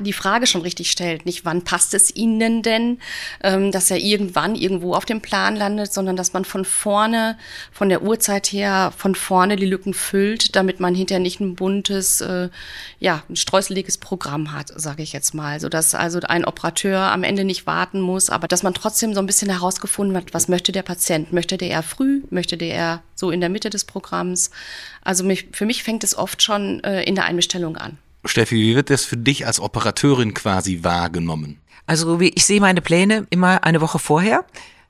die 0.00 0.12
Frage 0.12 0.46
schon 0.46 0.60
richtig 0.60 0.90
stellt, 0.90 1.24
nicht 1.24 1.46
wann 1.46 1.64
passt 1.64 1.94
es 1.94 2.14
Ihnen 2.14 2.62
denn, 2.62 2.98
ähm, 3.42 3.72
dass 3.72 3.90
er 3.90 3.96
irgendwann 3.96 4.56
irgendwo 4.56 4.92
auf 4.92 5.06
dem 5.06 5.22
Plan 5.22 5.56
landet, 5.56 5.90
sondern 5.90 6.16
dass 6.16 6.34
man 6.34 6.44
von 6.44 6.66
vorne, 6.66 7.38
von 7.72 7.88
der 7.88 8.02
Uhrzeit 8.02 8.48
her, 8.48 8.92
von 8.94 9.14
vorne 9.14 9.56
die 9.56 9.64
Lücken 9.64 9.94
füllt, 9.94 10.54
damit 10.54 10.80
man 10.80 10.94
hinterher 10.94 11.22
nicht 11.22 11.40
ein 11.40 11.54
buntes, 11.54 12.20
äh, 12.20 12.50
ja, 13.00 13.22
ein 13.30 13.36
streuseliges 13.36 13.96
Programm 13.96 14.52
hat, 14.52 14.70
sage 14.76 15.02
ich 15.02 15.14
jetzt 15.14 15.32
mal, 15.32 15.60
so 15.60 15.70
dass 15.70 15.94
also 15.94 16.20
ein 16.20 16.44
Operateur 16.44 17.10
am 17.10 17.24
Ende 17.24 17.44
nicht 17.44 17.66
warten 17.66 18.02
muss, 18.02 18.28
aber 18.28 18.48
dass 18.48 18.62
man 18.62 18.74
trotzdem 18.74 19.14
so 19.14 19.20
ein 19.20 19.26
bisschen 19.26 19.48
herausgefunden 19.48 20.14
hat, 20.14 20.34
was 20.34 20.48
möchte 20.48 20.72
der 20.72 20.82
Patient 20.82 21.32
Möchte 21.38 21.56
der 21.56 21.68
eher 21.68 21.84
früh? 21.84 22.22
Möchte 22.30 22.56
der 22.56 22.68
eher 22.68 23.02
so 23.14 23.30
in 23.30 23.40
der 23.40 23.48
Mitte 23.48 23.70
des 23.70 23.84
Programms? 23.84 24.50
Also 25.02 25.22
mich, 25.22 25.46
für 25.52 25.66
mich 25.66 25.84
fängt 25.84 26.02
es 26.02 26.18
oft 26.18 26.42
schon 26.42 26.82
äh, 26.82 27.04
in 27.04 27.14
der 27.14 27.26
Einbestellung 27.26 27.76
an. 27.76 27.96
Steffi, 28.24 28.56
wie 28.56 28.74
wird 28.74 28.90
das 28.90 29.04
für 29.04 29.16
dich 29.16 29.46
als 29.46 29.60
Operateurin 29.60 30.34
quasi 30.34 30.80
wahrgenommen? 30.82 31.60
Also 31.86 32.20
ich 32.20 32.44
sehe 32.44 32.60
meine 32.60 32.80
Pläne 32.80 33.28
immer 33.30 33.62
eine 33.62 33.80
Woche 33.80 34.00
vorher. 34.00 34.44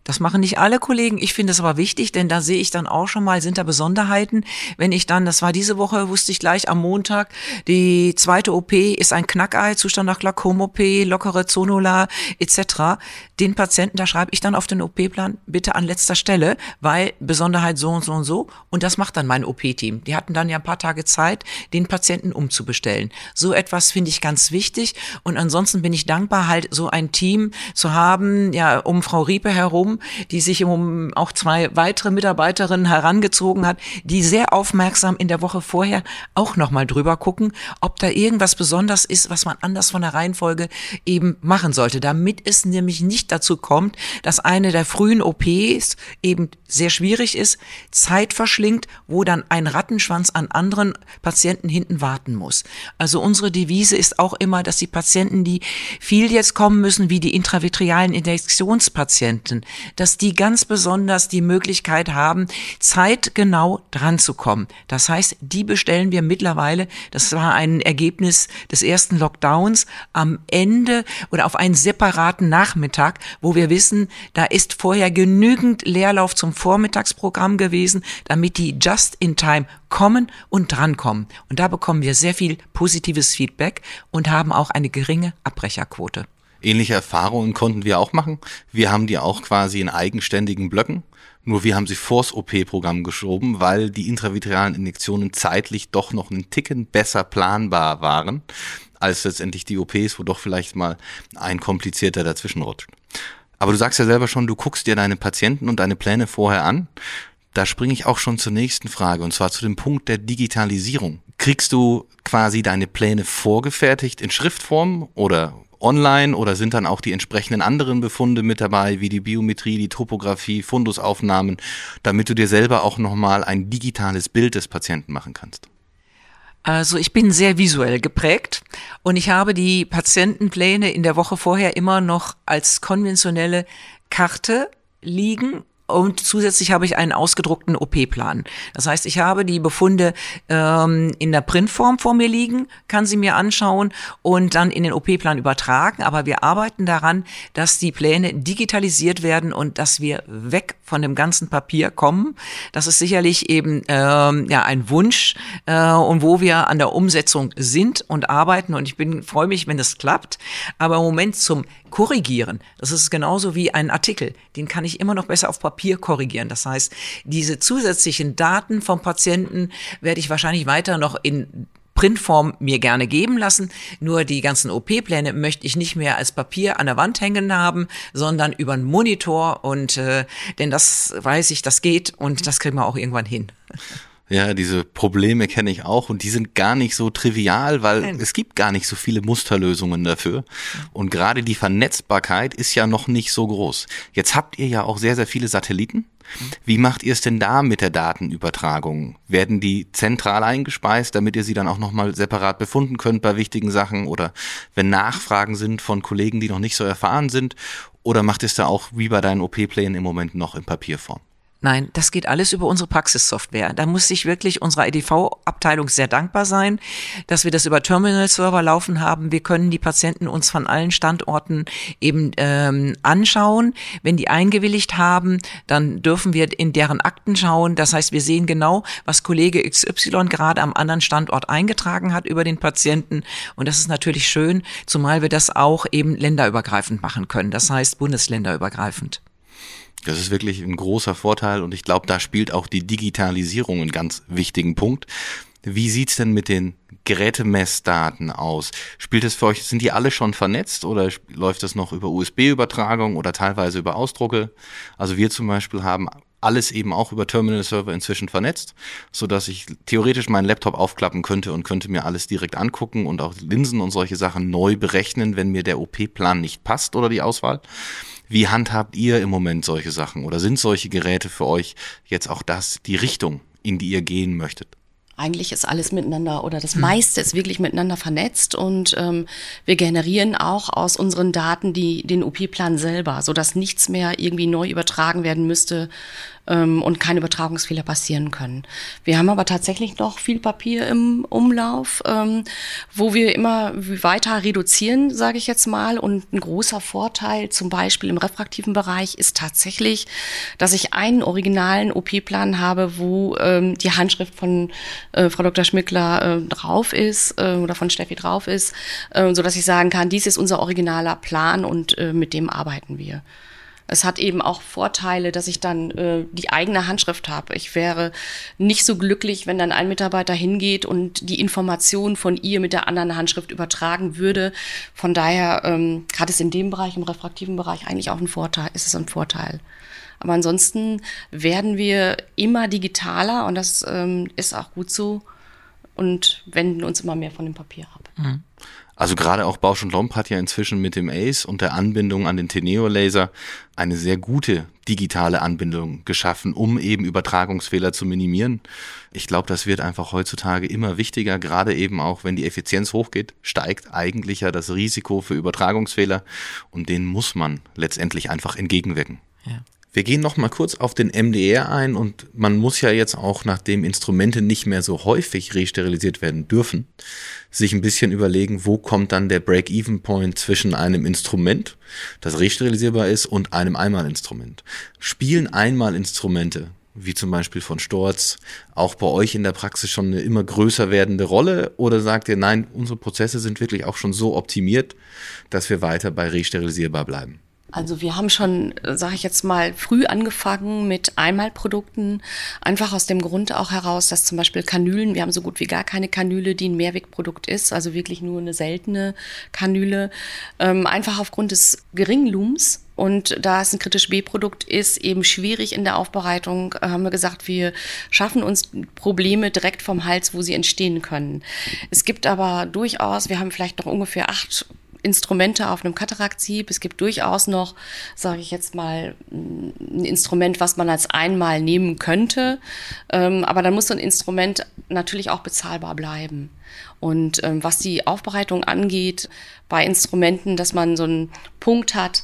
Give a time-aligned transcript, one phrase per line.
[0.09, 1.19] Das machen nicht alle Kollegen.
[1.19, 3.63] Ich finde es aber wichtig, denn da sehe ich dann auch schon mal, sind da
[3.63, 4.43] Besonderheiten.
[4.79, 7.29] Wenn ich dann, das war diese Woche, wusste ich gleich am Montag,
[7.67, 12.99] die zweite OP ist ein Knackei, Zustand nach Glaukom-OP, lockere Zonula etc.
[13.39, 17.77] Den Patienten, da schreibe ich dann auf den OP-Plan bitte an letzter Stelle, weil Besonderheit
[17.77, 18.47] so und so und so.
[18.71, 20.05] Und das macht dann mein OP-Team.
[20.05, 23.13] Die hatten dann ja ein paar Tage Zeit, den Patienten umzubestellen.
[23.35, 24.95] So etwas finde ich ganz wichtig.
[25.23, 29.51] Und ansonsten bin ich dankbar, halt so ein Team zu haben, ja, um Frau Riepe
[29.51, 29.98] herum,
[30.31, 35.61] die sich um auch zwei weitere Mitarbeiterinnen herangezogen hat, die sehr aufmerksam in der Woche
[35.61, 36.03] vorher
[36.35, 40.69] auch nochmal drüber gucken, ob da irgendwas besonders ist, was man anders von der Reihenfolge
[41.07, 46.51] eben machen sollte, damit es nämlich nicht dazu kommt, dass eine der frühen OPs eben
[46.67, 47.59] sehr schwierig ist,
[47.91, 52.65] Zeit verschlingt, wo dann ein Rattenschwanz an anderen Patienten hinten warten muss.
[52.99, 55.61] Also unsere Devise ist auch immer, dass die Patienten, die
[56.01, 59.65] viel jetzt kommen müssen, wie die intravitrialen Injektionspatienten,
[59.97, 62.47] dass die ganz besonders die Möglichkeit haben,
[62.81, 64.69] zeitgenau dran zu kommen.
[64.87, 71.05] Das heißt, die bestellen wir mittlerweile, das war ein Ergebnis des ersten Lockdowns, am Ende
[71.31, 77.57] oder auf einen separaten Nachmittag, wo wir wissen, da ist vorher genügend Leerlauf zum Vormittagsprogramm
[77.57, 81.27] gewesen, damit die just in time kommen und drankommen.
[81.49, 86.27] Und da bekommen wir sehr viel positives Feedback und haben auch eine geringe Abbrecherquote.
[86.61, 88.39] Ähnliche Erfahrungen konnten wir auch machen.
[88.73, 91.03] Wir haben die auch quasi in eigenständigen Blöcken.
[91.45, 96.51] Nur wir haben sie vors OP-Programm geschoben, weil die intravitralen Injektionen zeitlich doch noch einen
[96.51, 98.43] Ticken besser planbar waren,
[99.01, 100.99] als letztendlich die OPs, wo doch vielleicht mal
[101.37, 102.91] ein komplizierter dazwischen rutscht.
[103.59, 106.65] Aber du sagst ja selber schon, du guckst dir deine Patienten und deine Pläne vorher
[106.65, 106.89] an.
[107.55, 111.23] Da springe ich auch schon zur nächsten Frage, und zwar zu dem Punkt der Digitalisierung.
[111.39, 117.13] Kriegst du quasi deine Pläne vorgefertigt in Schriftform oder online oder sind dann auch die
[117.13, 121.57] entsprechenden anderen Befunde mit dabei, wie die Biometrie, die Topographie, Fundusaufnahmen,
[122.03, 125.69] damit du dir selber auch nochmal ein digitales Bild des Patienten machen kannst?
[126.63, 128.63] Also ich bin sehr visuell geprägt
[129.03, 133.65] und ich habe die Patientenpläne in der Woche vorher immer noch als konventionelle
[134.11, 134.71] Karte
[135.01, 138.45] liegen und zusätzlich habe ich einen ausgedruckten OP-Plan.
[138.75, 140.13] Das heißt, ich habe die Befunde
[140.51, 144.93] ähm, in der Printform vor mir liegen, kann sie mir anschauen und dann in den
[144.93, 146.03] OP-Plan übertragen.
[146.03, 151.15] Aber wir arbeiten daran, dass die Pläne digitalisiert werden und dass wir weg von dem
[151.15, 152.37] ganzen Papier kommen.
[152.73, 157.55] Das ist sicherlich eben ähm, ja ein Wunsch äh, und wo wir an der Umsetzung
[157.57, 158.75] sind und arbeiten.
[158.75, 160.39] Und ich bin freue mich, wenn es klappt.
[160.77, 164.35] Aber im Moment zum Korrigieren, das ist genauso wie ein Artikel.
[164.55, 166.49] Den kann ich immer noch besser auf Papier Papier korrigieren.
[166.49, 166.93] Das heißt,
[167.23, 169.71] diese zusätzlichen Daten vom Patienten
[170.01, 173.71] werde ich wahrscheinlich weiter noch in Printform mir gerne geben lassen.
[174.01, 177.87] Nur die ganzen OP-Pläne möchte ich nicht mehr als Papier an der Wand hängen haben,
[178.13, 179.65] sondern über einen Monitor.
[179.65, 180.25] Und äh,
[180.59, 183.53] denn das weiß ich, das geht und das kriegen wir auch irgendwann hin.
[184.29, 188.19] Ja, diese Probleme kenne ich auch und die sind gar nicht so trivial, weil Nein.
[188.21, 190.45] es gibt gar nicht so viele Musterlösungen dafür.
[190.93, 193.87] Und gerade die Vernetzbarkeit ist ja noch nicht so groß.
[194.13, 196.05] Jetzt habt ihr ja auch sehr, sehr viele Satelliten.
[196.67, 199.17] Wie macht ihr es denn da mit der Datenübertragung?
[199.29, 203.71] Werden die zentral eingespeist, damit ihr sie dann auch nochmal separat befunden könnt bei wichtigen
[203.71, 204.35] Sachen oder
[204.75, 207.57] wenn Nachfragen sind von Kollegen, die noch nicht so erfahren sind?
[208.03, 211.21] Oder macht ihr es da auch wie bei deinen OP-Plänen im Moment noch in Papierform?
[211.61, 213.73] Nein, das geht alles über unsere Praxissoftware.
[213.73, 216.79] Da muss sich wirklich unsere EDV-Abteilung sehr dankbar sein,
[217.27, 219.33] dass wir das über Terminal-Server laufen haben.
[219.33, 221.65] Wir können die Patienten uns von allen Standorten
[222.01, 223.75] eben ähm, anschauen.
[224.05, 227.75] Wenn die eingewilligt haben, dann dürfen wir in deren Akten schauen.
[227.75, 232.45] Das heißt, wir sehen genau, was Kollege XY gerade am anderen Standort eingetragen hat über
[232.45, 233.25] den Patienten.
[233.57, 237.51] Und das ist natürlich schön, zumal wir das auch eben länderübergreifend machen können.
[237.51, 239.23] Das heißt bundesländerübergreifend.
[240.09, 243.93] Das ist wirklich ein großer Vorteil und ich glaube, da spielt auch die Digitalisierung einen
[243.93, 245.07] ganz wichtigen Punkt.
[245.63, 248.71] Wie sieht's denn mit den Gerätemessdaten aus?
[248.97, 253.17] Spielt es für euch, sind die alle schon vernetzt oder läuft das noch über USB-Übertragung
[253.17, 254.51] oder teilweise über Ausdrucke?
[254.97, 256.09] Also wir zum Beispiel haben
[256.41, 258.75] alles eben auch über Terminal-Server inzwischen vernetzt,
[259.13, 263.21] so dass ich theoretisch meinen Laptop aufklappen könnte und könnte mir alles direkt angucken und
[263.21, 267.21] auch Linsen und solche Sachen neu berechnen, wenn mir der OP-Plan nicht passt oder die
[267.21, 267.61] Auswahl.
[268.29, 271.75] Wie handhabt ihr im Moment solche Sachen oder sind solche Geräte für euch
[272.07, 274.78] jetzt auch das, die Richtung, in die ihr gehen möchtet?
[275.19, 279.27] Eigentlich ist alles miteinander oder das meiste ist wirklich miteinander vernetzt und ähm,
[279.65, 284.47] wir generieren auch aus unseren Daten die, den OP-Plan selber, so dass nichts mehr irgendwie
[284.47, 285.89] neu übertragen werden müsste
[286.49, 288.65] ähm, und keine Übertragungsfehler passieren können.
[289.05, 292.45] Wir haben aber tatsächlich noch viel Papier im Umlauf, ähm,
[292.95, 295.99] wo wir immer weiter reduzieren, sage ich jetzt mal.
[295.99, 300.07] Und ein großer Vorteil zum Beispiel im refraktiven Bereich ist tatsächlich,
[300.57, 304.71] dass ich einen originalen OP-Plan habe, wo ähm, die Handschrift von
[305.13, 305.65] äh, Frau Dr.
[305.65, 308.75] Schmickler äh, drauf ist äh, oder von Steffi drauf ist,
[309.11, 312.51] äh, so dass ich sagen kann, dies ist unser originaler Plan und äh, mit dem
[312.51, 313.23] arbeiten wir.
[313.89, 317.55] Es hat eben auch Vorteile, dass ich dann äh, die eigene Handschrift habe.
[317.55, 318.13] Ich wäre
[318.59, 322.87] nicht so glücklich, wenn dann ein Mitarbeiter hingeht und die Information von ihr mit der
[322.87, 324.53] anderen Handschrift übertragen würde.
[324.95, 328.71] Von daher ähm, hat es in dem Bereich, im refraktiven Bereich eigentlich auch einen Vorteil,
[328.75, 329.59] ist es ein Vorteil.
[330.21, 335.23] Aber ansonsten werden wir immer digitaler und das ähm, ist auch gut so
[335.95, 338.09] und wenden uns immer mehr von dem Papier ab.
[338.17, 338.43] Mhm.
[338.99, 342.27] Also gerade auch Bausch und Lomb hat ja inzwischen mit dem ACE und der Anbindung
[342.27, 343.31] an den Teneo-Laser
[343.77, 348.61] eine sehr gute digitale Anbindung geschaffen, um eben Übertragungsfehler zu minimieren.
[349.13, 353.35] Ich glaube, das wird einfach heutzutage immer wichtiger, gerade eben auch, wenn die Effizienz hochgeht,
[353.41, 356.25] steigt eigentlich ja das Risiko für Übertragungsfehler
[356.73, 359.21] und den muss man letztendlich einfach entgegenwirken.
[359.45, 359.61] Ja.
[359.99, 363.45] Wir gehen noch mal kurz auf den MDR ein und man muss ja jetzt auch,
[363.45, 366.87] nachdem Instrumente nicht mehr so häufig resterilisiert werden dürfen,
[367.51, 371.77] sich ein bisschen überlegen, wo kommt dann der Break-Even-Point zwischen einem Instrument,
[372.21, 374.63] das resterilisierbar ist, und einem Einmalinstrument.
[375.01, 378.37] Spielen Einmalinstrumente, wie zum Beispiel von Storz,
[378.77, 381.73] auch bei euch in der Praxis schon eine immer größer werdende Rolle?
[381.77, 384.95] Oder sagt ihr, nein, unsere Prozesse sind wirklich auch schon so optimiert,
[385.51, 387.41] dass wir weiter bei resterilisierbar bleiben?
[387.71, 392.23] Also wir haben schon, sage ich jetzt mal, früh angefangen mit Einmalprodukten,
[392.63, 395.67] einfach aus dem Grund auch heraus, dass zum Beispiel Kanülen, wir haben so gut wie
[395.67, 399.15] gar keine Kanüle, die ein Mehrwegprodukt ist, also wirklich nur eine seltene
[399.53, 400.11] Kanüle,
[400.59, 405.75] ähm, einfach aufgrund des geringen Lums und da es ein kritisch B-Produkt ist, eben schwierig
[405.75, 407.75] in der Aufbereitung, äh, haben wir gesagt, wir
[408.11, 411.45] schaffen uns Probleme direkt vom Hals, wo sie entstehen können.
[411.91, 414.67] Es gibt aber durchaus, wir haben vielleicht noch ungefähr acht
[415.03, 416.71] Instrumente auf einem Kataraktsieb.
[416.71, 417.75] Es gibt durchaus noch,
[418.15, 422.59] sage ich jetzt mal, ein Instrument, was man als einmal nehmen könnte.
[423.11, 426.51] Ähm, aber dann muss so ein Instrument natürlich auch bezahlbar bleiben.
[427.01, 429.29] Und ähm, was die Aufbereitung angeht,
[429.69, 431.31] bei Instrumenten, dass man so einen
[431.61, 432.23] Punkt hat,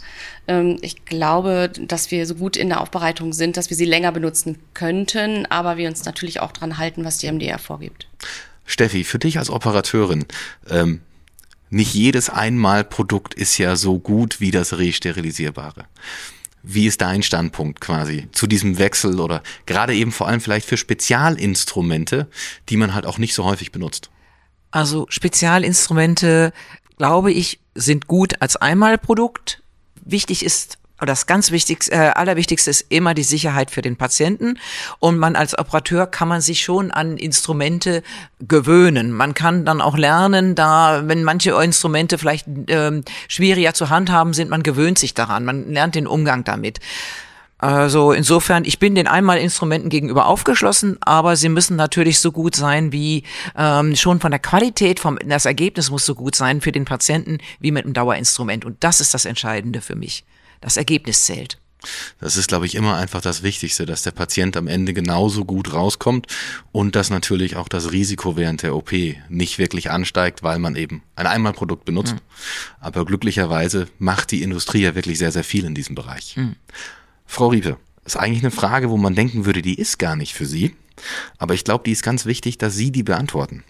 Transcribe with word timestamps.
ähm, 0.48 0.78
ich 0.82 1.04
glaube, 1.04 1.70
dass 1.78 2.10
wir 2.10 2.26
so 2.26 2.34
gut 2.34 2.56
in 2.56 2.68
der 2.68 2.80
Aufbereitung 2.80 3.32
sind, 3.32 3.56
dass 3.56 3.70
wir 3.70 3.76
sie 3.76 3.84
länger 3.84 4.12
benutzen 4.12 4.58
könnten, 4.74 5.46
aber 5.46 5.76
wir 5.76 5.88
uns 5.88 6.04
natürlich 6.04 6.40
auch 6.40 6.52
dran 6.52 6.78
halten, 6.78 7.04
was 7.04 7.18
die 7.18 7.30
MDR 7.30 7.58
vorgibt. 7.58 8.08
Steffi, 8.66 9.04
für 9.04 9.18
dich 9.18 9.38
als 9.38 9.50
Operateurin, 9.50 10.24
ähm, 10.70 11.00
nicht 11.74 11.92
jedes 11.92 12.30
Einmalprodukt 12.30 13.34
ist 13.34 13.58
ja 13.58 13.76
so 13.76 13.98
gut 13.98 14.40
wie 14.40 14.50
das 14.50 14.78
resterilisierbare. 14.78 15.86
Wie 16.62 16.86
ist 16.86 17.02
dein 17.02 17.22
Standpunkt 17.22 17.80
quasi 17.80 18.28
zu 18.32 18.46
diesem 18.46 18.78
Wechsel 18.78 19.20
oder 19.20 19.42
gerade 19.66 19.94
eben 19.94 20.12
vor 20.12 20.28
allem 20.28 20.40
vielleicht 20.40 20.66
für 20.66 20.78
Spezialinstrumente, 20.78 22.28
die 22.68 22.78
man 22.78 22.94
halt 22.94 23.04
auch 23.04 23.18
nicht 23.18 23.34
so 23.34 23.44
häufig 23.44 23.70
benutzt? 23.72 24.10
Also 24.70 25.06
Spezialinstrumente, 25.10 26.52
glaube 26.96 27.32
ich, 27.32 27.60
sind 27.74 28.06
gut 28.06 28.40
als 28.40 28.56
Einmalprodukt. 28.56 29.62
Wichtig 30.04 30.44
ist 30.44 30.78
das 31.06 31.26
ganz 31.26 31.50
wichtigste, 31.50 31.92
äh, 31.92 32.10
allerwichtigste 32.14 32.70
ist 32.70 32.86
immer 32.88 33.14
die 33.14 33.22
Sicherheit 33.22 33.70
für 33.70 33.82
den 33.82 33.96
Patienten. 33.96 34.58
Und 35.00 35.18
man 35.18 35.36
als 35.36 35.58
Operateur 35.58 36.06
kann 36.06 36.28
man 36.28 36.40
sich 36.40 36.62
schon 36.62 36.90
an 36.90 37.16
Instrumente 37.16 38.02
gewöhnen. 38.40 39.12
Man 39.12 39.34
kann 39.34 39.64
dann 39.64 39.80
auch 39.80 39.96
lernen, 39.96 40.54
da, 40.54 41.02
wenn 41.06 41.24
manche 41.24 41.50
Instrumente 41.50 42.18
vielleicht 42.18 42.46
ähm, 42.68 43.04
schwieriger 43.28 43.74
zu 43.74 43.90
handhaben 43.90 44.34
sind, 44.34 44.50
man 44.50 44.62
gewöhnt 44.62 44.98
sich 44.98 45.14
daran. 45.14 45.44
Man 45.44 45.70
lernt 45.72 45.94
den 45.94 46.06
Umgang 46.06 46.44
damit. 46.44 46.80
Also 47.64 48.12
insofern, 48.12 48.66
ich 48.66 48.78
bin 48.78 48.94
den 48.94 49.06
Einmalinstrumenten 49.06 49.88
gegenüber 49.88 50.26
aufgeschlossen, 50.26 50.98
aber 51.00 51.34
sie 51.34 51.48
müssen 51.48 51.76
natürlich 51.76 52.18
so 52.18 52.30
gut 52.30 52.54
sein 52.56 52.92
wie 52.92 53.22
ähm, 53.56 53.96
schon 53.96 54.20
von 54.20 54.30
der 54.32 54.40
Qualität, 54.40 55.00
vom 55.00 55.18
das 55.24 55.46
Ergebnis 55.46 55.90
muss 55.90 56.04
so 56.04 56.14
gut 56.14 56.34
sein 56.34 56.60
für 56.60 56.72
den 56.72 56.84
Patienten 56.84 57.38
wie 57.60 57.70
mit 57.70 57.84
einem 57.84 57.94
Dauerinstrument. 57.94 58.66
Und 58.66 58.84
das 58.84 59.00
ist 59.00 59.14
das 59.14 59.24
Entscheidende 59.24 59.80
für 59.80 59.94
mich 59.94 60.24
das 60.64 60.76
Ergebnis 60.76 61.24
zählt. 61.24 61.58
Das 62.18 62.38
ist, 62.38 62.48
glaube 62.48 62.64
ich, 62.64 62.74
immer 62.74 62.96
einfach 62.96 63.20
das 63.20 63.42
Wichtigste, 63.42 63.84
dass 63.84 64.02
der 64.02 64.12
Patient 64.12 64.56
am 64.56 64.68
Ende 64.68 64.94
genauso 64.94 65.44
gut 65.44 65.74
rauskommt 65.74 66.26
und 66.72 66.96
dass 66.96 67.10
natürlich 67.10 67.56
auch 67.56 67.68
das 67.68 67.92
Risiko 67.92 68.36
während 68.38 68.62
der 68.62 68.74
OP 68.74 68.92
nicht 69.28 69.58
wirklich 69.58 69.90
ansteigt, 69.90 70.42
weil 70.42 70.58
man 70.58 70.76
eben 70.76 71.02
ein 71.14 71.26
Einmalprodukt 71.26 71.84
benutzt. 71.84 72.14
Mhm. 72.14 72.20
Aber 72.80 73.04
glücklicherweise 73.04 73.88
macht 73.98 74.30
die 74.30 74.42
Industrie 74.42 74.80
ja 74.80 74.94
wirklich 74.94 75.18
sehr, 75.18 75.32
sehr 75.32 75.44
viel 75.44 75.66
in 75.66 75.74
diesem 75.74 75.94
Bereich. 75.94 76.38
Mhm. 76.38 76.56
Frau 77.26 77.48
Riepe, 77.48 77.76
ist 78.04 78.16
eigentlich 78.16 78.42
eine 78.42 78.50
Frage, 78.50 78.90
wo 78.90 78.96
man 78.96 79.14
denken 79.14 79.46
würde, 79.46 79.62
die 79.62 79.78
ist 79.78 79.98
gar 79.98 80.16
nicht 80.16 80.34
für 80.34 80.46
Sie. 80.46 80.74
Aber 81.38 81.54
ich 81.54 81.64
glaube, 81.64 81.84
die 81.84 81.92
ist 81.92 82.02
ganz 82.02 82.26
wichtig, 82.26 82.58
dass 82.58 82.74
Sie 82.74 82.92
die 82.92 83.02
beantworten. 83.02 83.64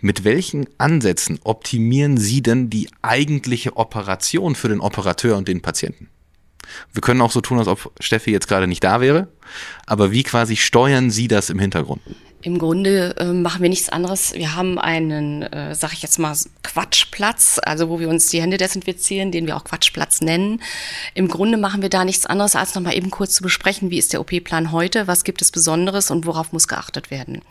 Mit 0.00 0.24
welchen 0.24 0.66
Ansätzen 0.78 1.40
optimieren 1.44 2.16
Sie 2.16 2.42
denn 2.42 2.70
die 2.70 2.88
eigentliche 3.02 3.76
Operation 3.76 4.54
für 4.54 4.68
den 4.68 4.80
Operateur 4.80 5.36
und 5.36 5.48
den 5.48 5.62
Patienten? 5.62 6.08
Wir 6.92 7.02
können 7.02 7.20
auch 7.20 7.30
so 7.30 7.40
tun, 7.40 7.58
als 7.58 7.68
ob 7.68 7.92
Steffi 8.00 8.30
jetzt 8.30 8.48
gerade 8.48 8.66
nicht 8.66 8.84
da 8.84 9.00
wäre, 9.00 9.28
aber 9.86 10.10
wie 10.10 10.22
quasi 10.22 10.56
steuern 10.56 11.10
Sie 11.10 11.28
das 11.28 11.50
im 11.50 11.58
Hintergrund? 11.58 12.00
Im 12.42 12.58
Grunde 12.58 13.16
äh, 13.18 13.32
machen 13.32 13.60
wir 13.60 13.68
nichts 13.68 13.90
anderes. 13.90 14.32
Wir 14.32 14.54
haben 14.54 14.78
einen, 14.78 15.42
äh, 15.42 15.74
sag 15.74 15.92
ich 15.92 16.00
jetzt 16.00 16.18
mal, 16.18 16.34
Quatschplatz, 16.62 17.60
also 17.62 17.90
wo 17.90 18.00
wir 18.00 18.08
uns 18.08 18.28
die 18.28 18.40
Hände 18.40 18.56
desinfizieren, 18.56 19.30
den 19.30 19.46
wir 19.46 19.56
auch 19.56 19.64
Quatschplatz 19.64 20.22
nennen. 20.22 20.62
Im 21.12 21.28
Grunde 21.28 21.58
machen 21.58 21.82
wir 21.82 21.90
da 21.90 22.04
nichts 22.04 22.24
anderes, 22.24 22.56
als 22.56 22.74
nochmal 22.74 22.96
eben 22.96 23.10
kurz 23.10 23.34
zu 23.34 23.42
besprechen, 23.42 23.90
wie 23.90 23.98
ist 23.98 24.14
der 24.14 24.20
OP-Plan 24.20 24.72
heute, 24.72 25.06
was 25.06 25.24
gibt 25.24 25.42
es 25.42 25.50
Besonderes 25.50 26.10
und 26.10 26.24
worauf 26.24 26.52
muss 26.52 26.66
geachtet 26.66 27.10
werden. 27.10 27.42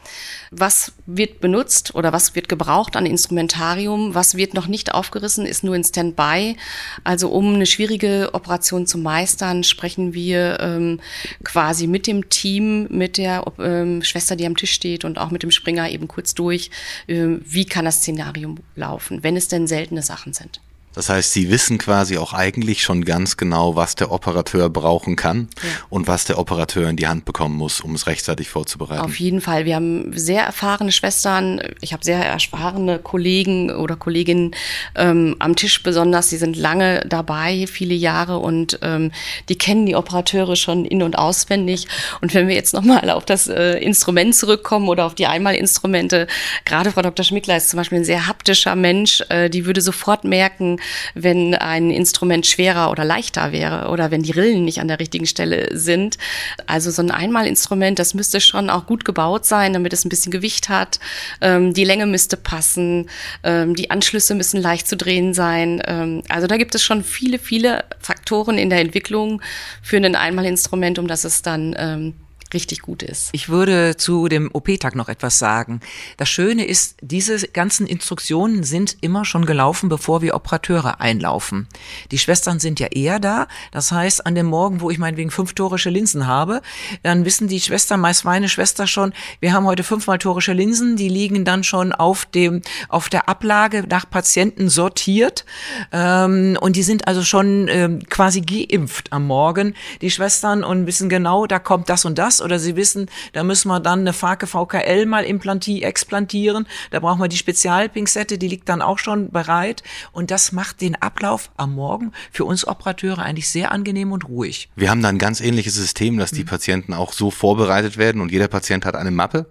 Was 0.49 0.93
wird 1.05 1.39
benutzt 1.39 1.93
oder 1.93 2.11
was 2.11 2.33
wird 2.33 2.49
gebraucht 2.49 2.95
an 2.95 3.05
Instrumentarium, 3.05 4.15
was 4.15 4.35
wird 4.35 4.55
noch 4.55 4.67
nicht 4.67 4.93
aufgerissen, 4.95 5.45
ist 5.45 5.63
nur 5.63 5.75
in 5.75 5.83
Standby. 5.83 6.55
Also 7.03 7.29
um 7.29 7.53
eine 7.53 7.67
schwierige 7.67 8.29
Operation 8.33 8.87
zu 8.87 8.97
meistern, 8.97 9.63
sprechen 9.63 10.15
wir 10.15 10.59
ähm, 10.61 10.99
quasi 11.43 11.85
mit 11.85 12.07
dem 12.07 12.29
Team, 12.29 12.87
mit 12.89 13.17
der 13.17 13.45
ähm, 13.59 14.01
Schwester, 14.01 14.35
die 14.35 14.47
am 14.47 14.57
Tisch 14.57 14.78
steht 14.79 15.03
und 15.03 15.17
auch 15.17 15.29
mit 15.29 15.43
dem 15.43 15.51
Springer 15.51 15.89
eben 15.89 16.07
kurz 16.07 16.33
durch, 16.33 16.71
ähm, 17.09 17.41
wie 17.45 17.65
kann 17.65 17.85
das 17.85 17.97
Szenario 17.97 18.55
laufen, 18.75 19.23
wenn 19.23 19.35
es 19.35 19.49
denn 19.49 19.67
seltene 19.67 20.01
Sachen 20.01 20.33
sind. 20.33 20.61
Das 20.99 21.07
heißt, 21.07 21.31
Sie 21.31 21.49
wissen 21.49 21.77
quasi 21.77 22.17
auch 22.17 22.33
eigentlich 22.33 22.83
schon 22.83 23.05
ganz 23.05 23.37
genau, 23.37 23.77
was 23.77 23.95
der 23.95 24.11
Operateur 24.11 24.69
brauchen 24.69 25.15
kann 25.15 25.47
ja. 25.63 25.69
und 25.89 26.09
was 26.09 26.25
der 26.25 26.37
Operateur 26.37 26.89
in 26.89 26.97
die 26.97 27.07
Hand 27.07 27.23
bekommen 27.23 27.55
muss, 27.55 27.79
um 27.79 27.95
es 27.95 28.05
rechtzeitig 28.05 28.49
vorzubereiten. 28.49 28.99
Auf 28.99 29.17
jeden 29.17 29.39
Fall. 29.39 29.63
Wir 29.63 29.75
haben 29.75 30.11
sehr 30.11 30.43
erfahrene 30.43 30.91
Schwestern. 30.91 31.61
Ich 31.79 31.93
habe 31.93 32.03
sehr 32.03 32.19
erfahrene 32.25 32.99
Kollegen 32.99 33.71
oder 33.71 33.95
Kolleginnen 33.95 34.53
ähm, 34.95 35.37
am 35.39 35.55
Tisch 35.55 35.81
besonders. 35.83 36.27
Die 36.27 36.35
sind 36.35 36.57
lange 36.57 37.05
dabei, 37.07 37.65
viele 37.65 37.95
Jahre 37.95 38.39
und 38.39 38.79
ähm, 38.81 39.13
die 39.47 39.57
kennen 39.57 39.85
die 39.85 39.95
Operateure 39.95 40.57
schon 40.57 40.83
in- 40.83 41.01
und 41.01 41.17
auswendig. 41.17 41.87
Und 42.19 42.33
wenn 42.33 42.49
wir 42.49 42.55
jetzt 42.55 42.73
nochmal 42.73 43.09
auf 43.09 43.23
das 43.23 43.47
äh, 43.47 43.77
Instrument 43.77 44.35
zurückkommen 44.35 44.89
oder 44.89 45.05
auf 45.05 45.15
die 45.15 45.27
Einmalinstrumente, 45.27 46.27
gerade 46.65 46.91
Frau 46.91 47.03
Dr. 47.03 47.23
Schmickler 47.23 47.55
ist 47.55 47.69
zum 47.69 47.77
Beispiel 47.77 47.99
ein 47.99 48.03
sehr 48.03 48.27
haptischer 48.27 48.75
Mensch. 48.75 49.23
Äh, 49.29 49.49
die 49.49 49.65
würde 49.65 49.79
sofort 49.79 50.25
merken, 50.25 50.81
wenn 51.13 51.55
ein 51.55 51.91
Instrument 51.91 52.45
schwerer 52.45 52.91
oder 52.91 53.05
leichter 53.05 53.51
wäre 53.51 53.89
oder 53.89 54.11
wenn 54.11 54.23
die 54.23 54.31
Rillen 54.31 54.65
nicht 54.65 54.79
an 54.79 54.87
der 54.87 54.99
richtigen 54.99 55.25
Stelle 55.25 55.69
sind. 55.77 56.17
Also 56.65 56.91
so 56.91 57.01
ein 57.01 57.11
Einmalinstrument, 57.11 57.99
das 57.99 58.13
müsste 58.13 58.41
schon 58.41 58.69
auch 58.69 58.85
gut 58.85 59.05
gebaut 59.05 59.45
sein, 59.45 59.73
damit 59.73 59.93
es 59.93 60.05
ein 60.05 60.09
bisschen 60.09 60.31
Gewicht 60.31 60.69
hat. 60.69 60.99
Ähm, 61.41 61.73
die 61.73 61.83
Länge 61.83 62.05
müsste 62.05 62.37
passen. 62.37 63.09
Ähm, 63.43 63.75
die 63.75 63.91
Anschlüsse 63.91 64.35
müssen 64.35 64.61
leicht 64.61 64.87
zu 64.87 64.97
drehen 64.97 65.33
sein. 65.33 65.81
Ähm, 65.85 66.23
also 66.29 66.47
da 66.47 66.57
gibt 66.57 66.75
es 66.75 66.83
schon 66.83 67.03
viele, 67.03 67.39
viele 67.39 67.83
Faktoren 67.99 68.57
in 68.57 68.69
der 68.69 68.79
Entwicklung 68.79 69.41
für 69.81 69.97
ein 69.97 70.15
Einmalinstrument, 70.15 70.99
um 70.99 71.07
das 71.07 71.23
es 71.23 71.41
dann 71.41 71.75
ähm, 71.77 72.13
richtig 72.53 72.81
gut 72.81 73.03
ist. 73.03 73.29
Ich 73.31 73.49
würde 73.49 73.95
zu 73.97 74.27
dem 74.27 74.49
OP-Tag 74.53 74.95
noch 74.95 75.09
etwas 75.09 75.39
sagen. 75.39 75.81
Das 76.17 76.29
Schöne 76.29 76.65
ist, 76.65 76.97
diese 77.01 77.47
ganzen 77.47 77.87
Instruktionen 77.87 78.63
sind 78.63 78.97
immer 79.01 79.25
schon 79.25 79.45
gelaufen, 79.45 79.89
bevor 79.89 80.21
wir 80.21 80.35
Operateure 80.35 80.99
einlaufen. 80.99 81.67
Die 82.11 82.17
Schwestern 82.17 82.59
sind 82.59 82.79
ja 82.79 82.87
eher 82.87 83.19
da. 83.19 83.47
Das 83.71 83.91
heißt, 83.91 84.25
an 84.25 84.35
dem 84.35 84.47
Morgen, 84.47 84.81
wo 84.81 84.89
ich 84.89 84.97
meinetwegen 84.97 85.31
fünf 85.31 85.53
torische 85.53 85.89
Linsen 85.89 86.27
habe, 86.27 86.61
dann 87.03 87.25
wissen 87.25 87.47
die 87.47 87.59
Schwestern, 87.59 87.99
meist 87.99 88.25
meine 88.25 88.49
Schwester 88.49 88.87
schon, 88.87 89.13
wir 89.39 89.53
haben 89.53 89.65
heute 89.65 89.83
fünfmal 89.83 90.17
torische 90.17 90.53
Linsen, 90.53 90.95
die 90.95 91.09
liegen 91.09 91.45
dann 91.45 91.63
schon 91.63 91.91
auf 91.91 92.25
dem, 92.25 92.61
auf 92.87 93.09
der 93.09 93.29
Ablage 93.29 93.85
nach 93.87 94.09
Patienten 94.09 94.69
sortiert. 94.69 95.45
Ähm, 95.91 96.57
und 96.59 96.75
die 96.75 96.83
sind 96.83 97.07
also 97.07 97.23
schon 97.23 97.67
ähm, 97.69 97.99
quasi 98.09 98.41
geimpft 98.41 99.11
am 99.11 99.27
Morgen, 99.27 99.75
die 100.01 100.11
Schwestern, 100.11 100.63
und 100.63 100.87
wissen 100.87 101.09
genau, 101.09 101.45
da 101.45 101.59
kommt 101.59 101.89
das 101.89 102.05
und 102.05 102.17
das 102.17 102.38
oder 102.41 102.59
Sie 102.59 102.75
wissen, 102.75 103.09
da 103.33 103.43
müssen 103.43 103.67
wir 103.69 103.79
dann 103.79 103.99
eine 103.99 104.13
Fake 104.13 104.47
VKL 104.47 105.05
mal 105.05 105.23
implantieren, 105.23 105.83
explantieren. 105.83 106.67
Da 106.91 106.99
brauchen 106.99 107.19
wir 107.19 107.27
die 107.27 107.37
Spezialpinzette, 107.37 108.37
die 108.37 108.47
liegt 108.47 108.69
dann 108.69 108.81
auch 108.81 108.99
schon 108.99 109.31
bereit. 109.31 109.83
Und 110.11 110.31
das 110.31 110.51
macht 110.51 110.81
den 110.81 110.95
Ablauf 110.95 111.51
am 111.57 111.75
Morgen 111.75 112.11
für 112.31 112.45
uns 112.45 112.67
Operateure 112.67 113.19
eigentlich 113.19 113.49
sehr 113.49 113.71
angenehm 113.71 114.11
und 114.11 114.27
ruhig. 114.27 114.69
Wir 114.75 114.89
haben 114.89 115.01
da 115.01 115.09
ein 115.09 115.17
ganz 115.17 115.41
ähnliches 115.41 115.75
System, 115.75 116.17
dass 116.17 116.31
die 116.31 116.43
mhm. 116.43 116.47
Patienten 116.47 116.93
auch 116.93 117.13
so 117.13 117.31
vorbereitet 117.31 117.97
werden 117.97 118.21
und 118.21 118.31
jeder 118.31 118.47
Patient 118.47 118.85
hat 118.85 118.95
eine 118.95 119.11
Mappe 119.11 119.47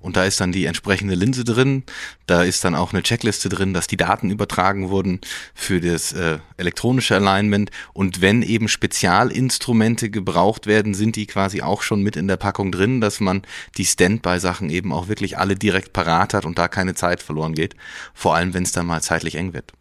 und 0.00 0.16
da 0.16 0.24
ist 0.24 0.40
dann 0.40 0.52
die 0.52 0.66
entsprechende 0.66 1.14
Linse 1.14 1.44
drin. 1.44 1.82
Da 2.26 2.42
ist 2.42 2.64
dann 2.64 2.74
auch 2.74 2.92
eine 2.92 3.02
Checkliste 3.02 3.48
drin, 3.48 3.74
dass 3.74 3.88
die 3.88 3.96
Daten 3.96 4.30
übertragen 4.30 4.90
wurden 4.90 5.20
für 5.54 5.80
das 5.80 6.12
äh, 6.12 6.38
elektronische 6.56 7.16
Alignment. 7.16 7.70
Und 7.94 8.20
wenn 8.20 8.42
eben 8.42 8.68
Spezialinstrumente 8.68 10.10
gebraucht 10.10 10.66
werden, 10.66 10.94
sind 10.94 11.16
die 11.16 11.26
quasi 11.26 11.62
auch 11.62 11.82
schon 11.82 12.02
mit 12.02 12.16
in 12.16 12.27
der 12.28 12.36
Packung 12.36 12.72
drin, 12.72 13.00
dass 13.00 13.20
man 13.20 13.42
die 13.76 13.84
Standby-Sachen 13.84 14.70
eben 14.70 14.92
auch 14.92 15.08
wirklich 15.08 15.38
alle 15.38 15.56
direkt 15.56 15.92
parat 15.92 16.34
hat 16.34 16.44
und 16.44 16.58
da 16.58 16.68
keine 16.68 16.94
Zeit 16.94 17.22
verloren 17.22 17.54
geht. 17.54 17.74
Vor 18.14 18.34
allem, 18.34 18.54
wenn 18.54 18.62
es 18.62 18.72
dann 18.72 18.86
mal 18.86 19.02
zeitlich 19.02 19.34
eng 19.34 19.52
wird. 19.52 19.72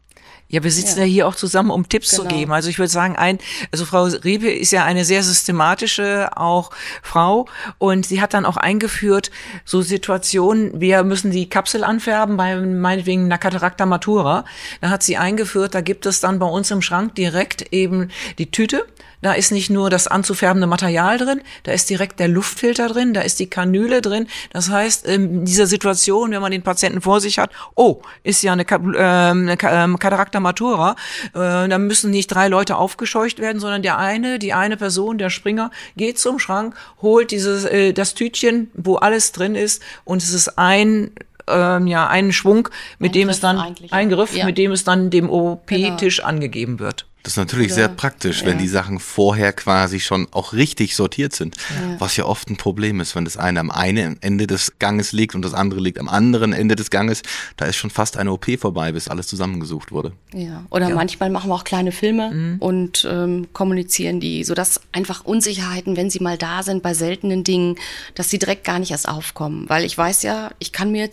Ja, 0.49 0.63
wir 0.63 0.71
sitzen 0.71 0.99
ja. 0.99 1.05
ja, 1.05 1.11
hier 1.11 1.27
auch 1.27 1.35
zusammen, 1.35 1.71
um 1.71 1.89
Tipps 1.89 2.11
genau. 2.11 2.23
zu 2.23 2.29
geben. 2.29 2.53
Also 2.53 2.69
ich 2.69 2.79
würde 2.79 2.91
sagen, 2.91 3.17
ein, 3.17 3.37
also 3.71 3.83
Frau 3.83 4.03
Rebe 4.05 4.49
ist 4.49 4.71
ja 4.71 4.85
eine 4.85 5.03
sehr 5.03 5.21
systematische 5.21 6.29
auch 6.37 6.71
Frau 7.03 7.47
und 7.79 8.05
sie 8.05 8.21
hat 8.21 8.33
dann 8.33 8.45
auch 8.45 8.55
eingeführt, 8.55 9.29
so 9.65 9.81
Situationen, 9.81 10.79
wir 10.79 11.03
müssen 11.03 11.31
die 11.31 11.49
Kapsel 11.49 11.83
anfärben 11.83 12.37
bei 12.37 12.55
meinetwegen 12.55 13.25
einer 13.25 13.37
Katarakta 13.37 13.85
Matura. 13.85 14.45
Da 14.79 14.89
hat 14.89 15.03
sie 15.03 15.17
eingeführt, 15.17 15.75
da 15.75 15.81
gibt 15.81 16.05
es 16.05 16.21
dann 16.21 16.39
bei 16.39 16.47
uns 16.47 16.71
im 16.71 16.81
Schrank 16.81 17.15
direkt 17.15 17.73
eben 17.73 18.09
die 18.37 18.49
Tüte 18.49 18.85
da 19.21 19.33
ist 19.33 19.51
nicht 19.51 19.69
nur 19.69 19.89
das 19.89 20.07
anzufärbende 20.07 20.67
Material 20.67 21.17
drin, 21.17 21.41
da 21.63 21.71
ist 21.71 21.89
direkt 21.89 22.19
der 22.19 22.27
Luftfilter 22.27 22.87
drin, 22.87 23.13
da 23.13 23.21
ist 23.21 23.39
die 23.39 23.49
Kanüle 23.49 24.01
drin. 24.01 24.27
Das 24.51 24.69
heißt, 24.69 25.05
in 25.05 25.45
dieser 25.45 25.67
Situation, 25.67 26.31
wenn 26.31 26.41
man 26.41 26.51
den 26.51 26.63
Patienten 26.63 27.01
vor 27.01 27.19
sich 27.21 27.39
hat, 27.39 27.51
oh, 27.75 28.01
ist 28.23 28.43
ja 28.43 28.53
eine, 28.53 28.63
äh, 28.63 29.03
eine 29.03 29.57
ähm, 29.63 29.99
Katarakta 29.99 30.39
matura, 30.39 30.95
äh, 31.33 31.67
dann 31.67 31.87
müssen 31.87 32.11
nicht 32.11 32.27
drei 32.27 32.47
Leute 32.47 32.77
aufgescheucht 32.77 33.39
werden, 33.39 33.59
sondern 33.59 33.81
der 33.81 33.97
eine, 33.97 34.39
die 34.39 34.53
eine 34.53 34.77
Person, 34.77 35.17
der 35.17 35.29
Springer, 35.29 35.71
geht 35.95 36.19
zum 36.19 36.39
Schrank, 36.39 36.75
holt 37.01 37.31
dieses 37.31 37.65
äh, 37.65 37.93
das 37.93 38.13
Tütchen, 38.13 38.69
wo 38.73 38.95
alles 38.95 39.31
drin 39.31 39.55
ist, 39.55 39.81
und 40.03 40.21
es 40.21 40.33
ist 40.33 40.57
ein 40.57 41.11
ähm, 41.47 41.87
ja 41.87 42.07
einen 42.07 42.33
Schwung, 42.33 42.69
mit 42.99 43.11
ein 43.11 43.13
dem 43.13 43.29
es 43.29 43.39
dann 43.39 43.75
ein 43.91 44.09
Griff, 44.09 44.35
ja. 44.35 44.45
mit 44.45 44.57
dem 44.57 44.71
es 44.71 44.83
dann 44.83 45.09
dem 45.09 45.29
OP-Tisch 45.29 46.17
genau. 46.17 46.27
angegeben 46.27 46.79
wird. 46.79 47.05
Das 47.27 47.33
ist 47.33 47.37
natürlich 47.39 47.67
Oder, 47.67 47.75
sehr 47.75 47.87
praktisch, 47.89 48.45
wenn 48.45 48.57
die 48.57 48.69
Sachen 48.69 48.99
vorher 48.99 49.51
quasi 49.51 49.99
schon 49.99 50.29
auch 50.31 50.53
richtig 50.53 50.95
sortiert 50.95 51.35
sind, 51.35 51.57
ja. 51.57 51.99
was 51.99 52.15
ja 52.15 52.23
oft 52.23 52.49
ein 52.49 52.55
Problem 52.55 53.01
ist, 53.01 53.17
wenn 53.17 53.25
das 53.25 53.35
eine 53.35 53.59
am 53.59 53.69
einen 53.69 54.15
Ende 54.21 54.47
des 54.47 54.79
Ganges 54.79 55.11
liegt 55.11 55.35
und 55.35 55.41
das 55.41 55.53
andere 55.53 55.81
liegt 55.81 55.99
am 55.99 56.07
anderen 56.07 56.53
Ende 56.53 56.77
des 56.77 56.89
Ganges, 56.89 57.23
da 57.57 57.65
ist 57.65 57.75
schon 57.75 57.89
fast 57.89 58.15
eine 58.15 58.31
OP 58.31 58.45
vorbei, 58.57 58.93
bis 58.93 59.09
alles 59.09 59.27
zusammengesucht 59.27 59.91
wurde. 59.91 60.13
Ja. 60.33 60.63
Oder 60.69 60.87
ja. 60.87 60.95
manchmal 60.95 61.29
machen 61.29 61.49
wir 61.49 61.55
auch 61.55 61.65
kleine 61.65 61.91
Filme 61.91 62.31
mhm. 62.31 62.55
und 62.59 63.05
ähm, 63.11 63.47
kommunizieren 63.51 64.21
die, 64.21 64.45
sodass 64.45 64.79
einfach 64.93 65.25
Unsicherheiten, 65.25 65.97
wenn 65.97 66.09
sie 66.09 66.21
mal 66.21 66.37
da 66.37 66.63
sind 66.63 66.81
bei 66.81 66.93
seltenen 66.93 67.43
Dingen, 67.43 67.75
dass 68.15 68.29
sie 68.29 68.39
direkt 68.39 68.63
gar 68.63 68.79
nicht 68.79 68.91
erst 68.91 69.09
aufkommen, 69.09 69.65
weil 69.67 69.83
ich 69.83 69.97
weiß 69.97 70.23
ja, 70.23 70.51
ich 70.59 70.71
kann 70.71 70.93
mir 70.93 71.09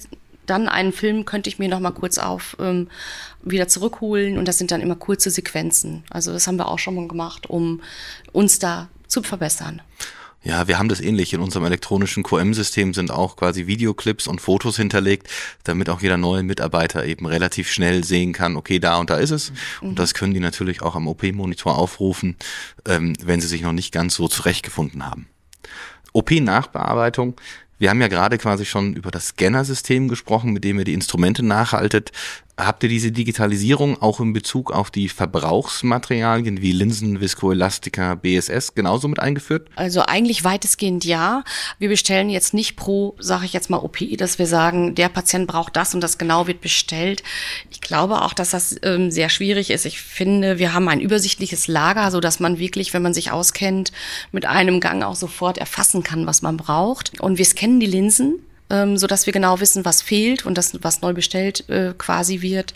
dann 0.46 0.68
einen 0.68 0.92
Film 0.92 1.24
könnte 1.24 1.48
ich 1.48 1.58
mir 1.58 1.68
noch 1.68 1.80
mal 1.80 1.90
kurz 1.90 2.18
auf 2.18 2.56
ähm, 2.60 2.88
wieder 3.44 3.68
zurückholen 3.68 4.38
und 4.38 4.48
das 4.48 4.58
sind 4.58 4.70
dann 4.70 4.80
immer 4.80 4.96
kurze 4.96 5.30
Sequenzen. 5.30 6.04
Also 6.10 6.32
das 6.32 6.46
haben 6.46 6.56
wir 6.56 6.68
auch 6.68 6.78
schon 6.78 6.94
mal 6.94 7.08
gemacht, 7.08 7.48
um 7.48 7.80
uns 8.32 8.58
da 8.58 8.88
zu 9.06 9.22
verbessern. 9.22 9.82
Ja, 10.42 10.68
wir 10.68 10.78
haben 10.78 10.90
das 10.90 11.00
ähnlich. 11.00 11.32
In 11.32 11.40
unserem 11.40 11.64
elektronischen 11.64 12.22
QM-System 12.22 12.92
sind 12.92 13.10
auch 13.10 13.36
quasi 13.36 13.66
Videoclips 13.66 14.26
und 14.26 14.42
Fotos 14.42 14.76
hinterlegt, 14.76 15.28
damit 15.64 15.88
auch 15.88 16.02
jeder 16.02 16.18
neue 16.18 16.42
Mitarbeiter 16.42 17.06
eben 17.06 17.24
relativ 17.24 17.70
schnell 17.70 18.04
sehen 18.04 18.34
kann, 18.34 18.56
okay, 18.56 18.78
da 18.78 18.98
und 18.98 19.08
da 19.08 19.16
ist 19.16 19.30
es. 19.30 19.52
Mhm. 19.80 19.88
Und 19.88 19.98
das 19.98 20.12
können 20.12 20.34
die 20.34 20.40
natürlich 20.40 20.82
auch 20.82 20.96
am 20.96 21.08
OP-Monitor 21.08 21.78
aufrufen, 21.78 22.36
ähm, 22.86 23.14
wenn 23.24 23.40
sie 23.40 23.48
sich 23.48 23.62
noch 23.62 23.72
nicht 23.72 23.90
ganz 23.90 24.14
so 24.16 24.28
zurechtgefunden 24.28 25.06
haben. 25.06 25.28
OP-Nachbearbeitung 26.12 27.36
wir 27.78 27.90
haben 27.90 28.00
ja 28.00 28.08
gerade 28.08 28.38
quasi 28.38 28.64
schon 28.64 28.94
über 28.94 29.10
das 29.10 29.28
Scanner-System 29.28 30.08
gesprochen, 30.08 30.52
mit 30.52 30.64
dem 30.64 30.78
ihr 30.78 30.84
die 30.84 30.94
Instrumente 30.94 31.44
nachhaltet. 31.44 32.12
Habt 32.56 32.84
ihr 32.84 32.88
diese 32.88 33.10
Digitalisierung 33.10 34.00
auch 34.00 34.20
in 34.20 34.32
Bezug 34.32 34.70
auf 34.70 34.92
die 34.92 35.08
Verbrauchsmaterialien 35.08 36.62
wie 36.62 36.70
Linsen, 36.70 37.20
Viscoelastica, 37.20 38.14
BSS 38.14 38.76
genauso 38.76 39.08
mit 39.08 39.18
eingeführt? 39.18 39.68
Also 39.74 40.02
eigentlich 40.02 40.44
weitestgehend 40.44 41.04
ja. 41.04 41.42
Wir 41.80 41.88
bestellen 41.88 42.30
jetzt 42.30 42.54
nicht 42.54 42.76
pro, 42.76 43.16
sage 43.18 43.44
ich 43.44 43.52
jetzt 43.54 43.70
mal, 43.70 43.78
OP, 43.78 43.98
dass 44.18 44.38
wir 44.38 44.46
sagen, 44.46 44.94
der 44.94 45.08
Patient 45.08 45.48
braucht 45.48 45.74
das 45.74 45.96
und 45.96 46.00
das 46.00 46.16
genau 46.16 46.46
wird 46.46 46.60
bestellt. 46.60 47.24
Ich 47.72 47.80
glaube 47.80 48.22
auch, 48.22 48.32
dass 48.32 48.50
das 48.50 48.76
ähm, 48.84 49.10
sehr 49.10 49.30
schwierig 49.30 49.70
ist. 49.70 49.84
Ich 49.84 50.00
finde, 50.00 50.60
wir 50.60 50.72
haben 50.72 50.88
ein 50.88 51.00
übersichtliches 51.00 51.66
Lager, 51.66 52.12
so 52.12 52.20
dass 52.20 52.38
man 52.38 52.60
wirklich, 52.60 52.94
wenn 52.94 53.02
man 53.02 53.14
sich 53.14 53.32
auskennt, 53.32 53.90
mit 54.30 54.46
einem 54.46 54.78
Gang 54.78 55.02
auch 55.02 55.16
sofort 55.16 55.58
erfassen 55.58 56.04
kann, 56.04 56.24
was 56.24 56.40
man 56.40 56.56
braucht. 56.56 57.20
Und 57.20 57.36
wir 57.36 57.44
scannen 57.44 57.80
die 57.80 57.86
Linsen 57.86 58.38
ähm, 58.74 58.96
so 58.96 59.06
dass 59.06 59.26
wir 59.26 59.32
genau 59.32 59.60
wissen, 59.60 59.84
was 59.84 60.02
fehlt 60.02 60.44
und 60.44 60.58
das, 60.58 60.82
was 60.82 61.00
neu 61.00 61.12
bestellt 61.12 61.68
äh, 61.68 61.94
quasi 61.96 62.42
wird. 62.42 62.74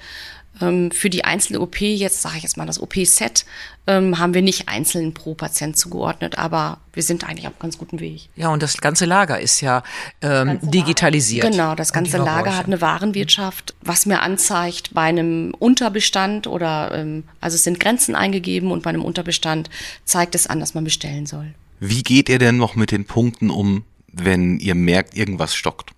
Ähm, 0.61 0.91
für 0.91 1.09
die 1.09 1.25
einzelne 1.25 1.61
OP, 1.61 1.81
jetzt 1.81 2.23
sage 2.23 2.37
ich 2.39 2.43
jetzt 2.43 2.57
mal 2.57 2.67
das 2.67 2.81
OP-Set, 2.81 3.45
ähm, 3.87 4.19
haben 4.19 4.35
wir 4.35 4.43
nicht 4.43 4.69
einzeln 4.69 5.15
pro 5.15 5.35
Patient 5.35 5.77
zugeordnet, 5.77 6.37
aber 6.37 6.79
wir 6.93 7.03
sind 7.03 7.25
eigentlich 7.25 7.47
auf 7.47 7.53
einem 7.53 7.61
ganz 7.61 7.79
guten 7.79 8.01
Weg. 8.01 8.29
Ja, 8.35 8.49
und 8.49 8.63
das 8.63 8.79
ganze 8.79 9.05
Lager 9.05 9.41
ist 9.41 9.61
ja 9.61 9.83
ähm, 10.21 10.59
digitalisiert. 10.63 11.51
Genau, 11.51 11.75
das 11.75 11.93
ganze 11.93 12.19
Lager 12.19 12.57
hat 12.57 12.67
eine 12.67 12.81
Warenwirtschaft, 12.81 13.75
was 13.83 14.05
mir 14.05 14.21
anzeigt, 14.21 14.95
bei 14.95 15.03
einem 15.03 15.55
Unterbestand 15.59 16.47
oder, 16.47 16.93
ähm, 16.93 17.25
also 17.41 17.55
es 17.55 17.65
sind 17.65 17.79
Grenzen 17.79 18.17
eingegeben 18.17 18.73
und 18.73 18.83
bei 18.83 18.91
einem 18.91 19.05
Unterbestand 19.05 19.71
zeigt 20.05 20.35
es 20.35 20.49
an, 20.49 20.59
dass 20.59 20.75
man 20.75 20.83
bestellen 20.83 21.27
soll. 21.27 21.55
Wie 21.81 22.03
geht 22.03 22.29
ihr 22.29 22.41
denn 22.41 22.57
noch 22.57 22.75
mit 22.75 22.91
den 22.91 23.05
Punkten 23.05 23.51
um, 23.51 23.85
wenn 24.13 24.59
ihr 24.59 24.75
merkt, 24.75 25.17
irgendwas 25.17 25.55
stockt? 25.55 25.91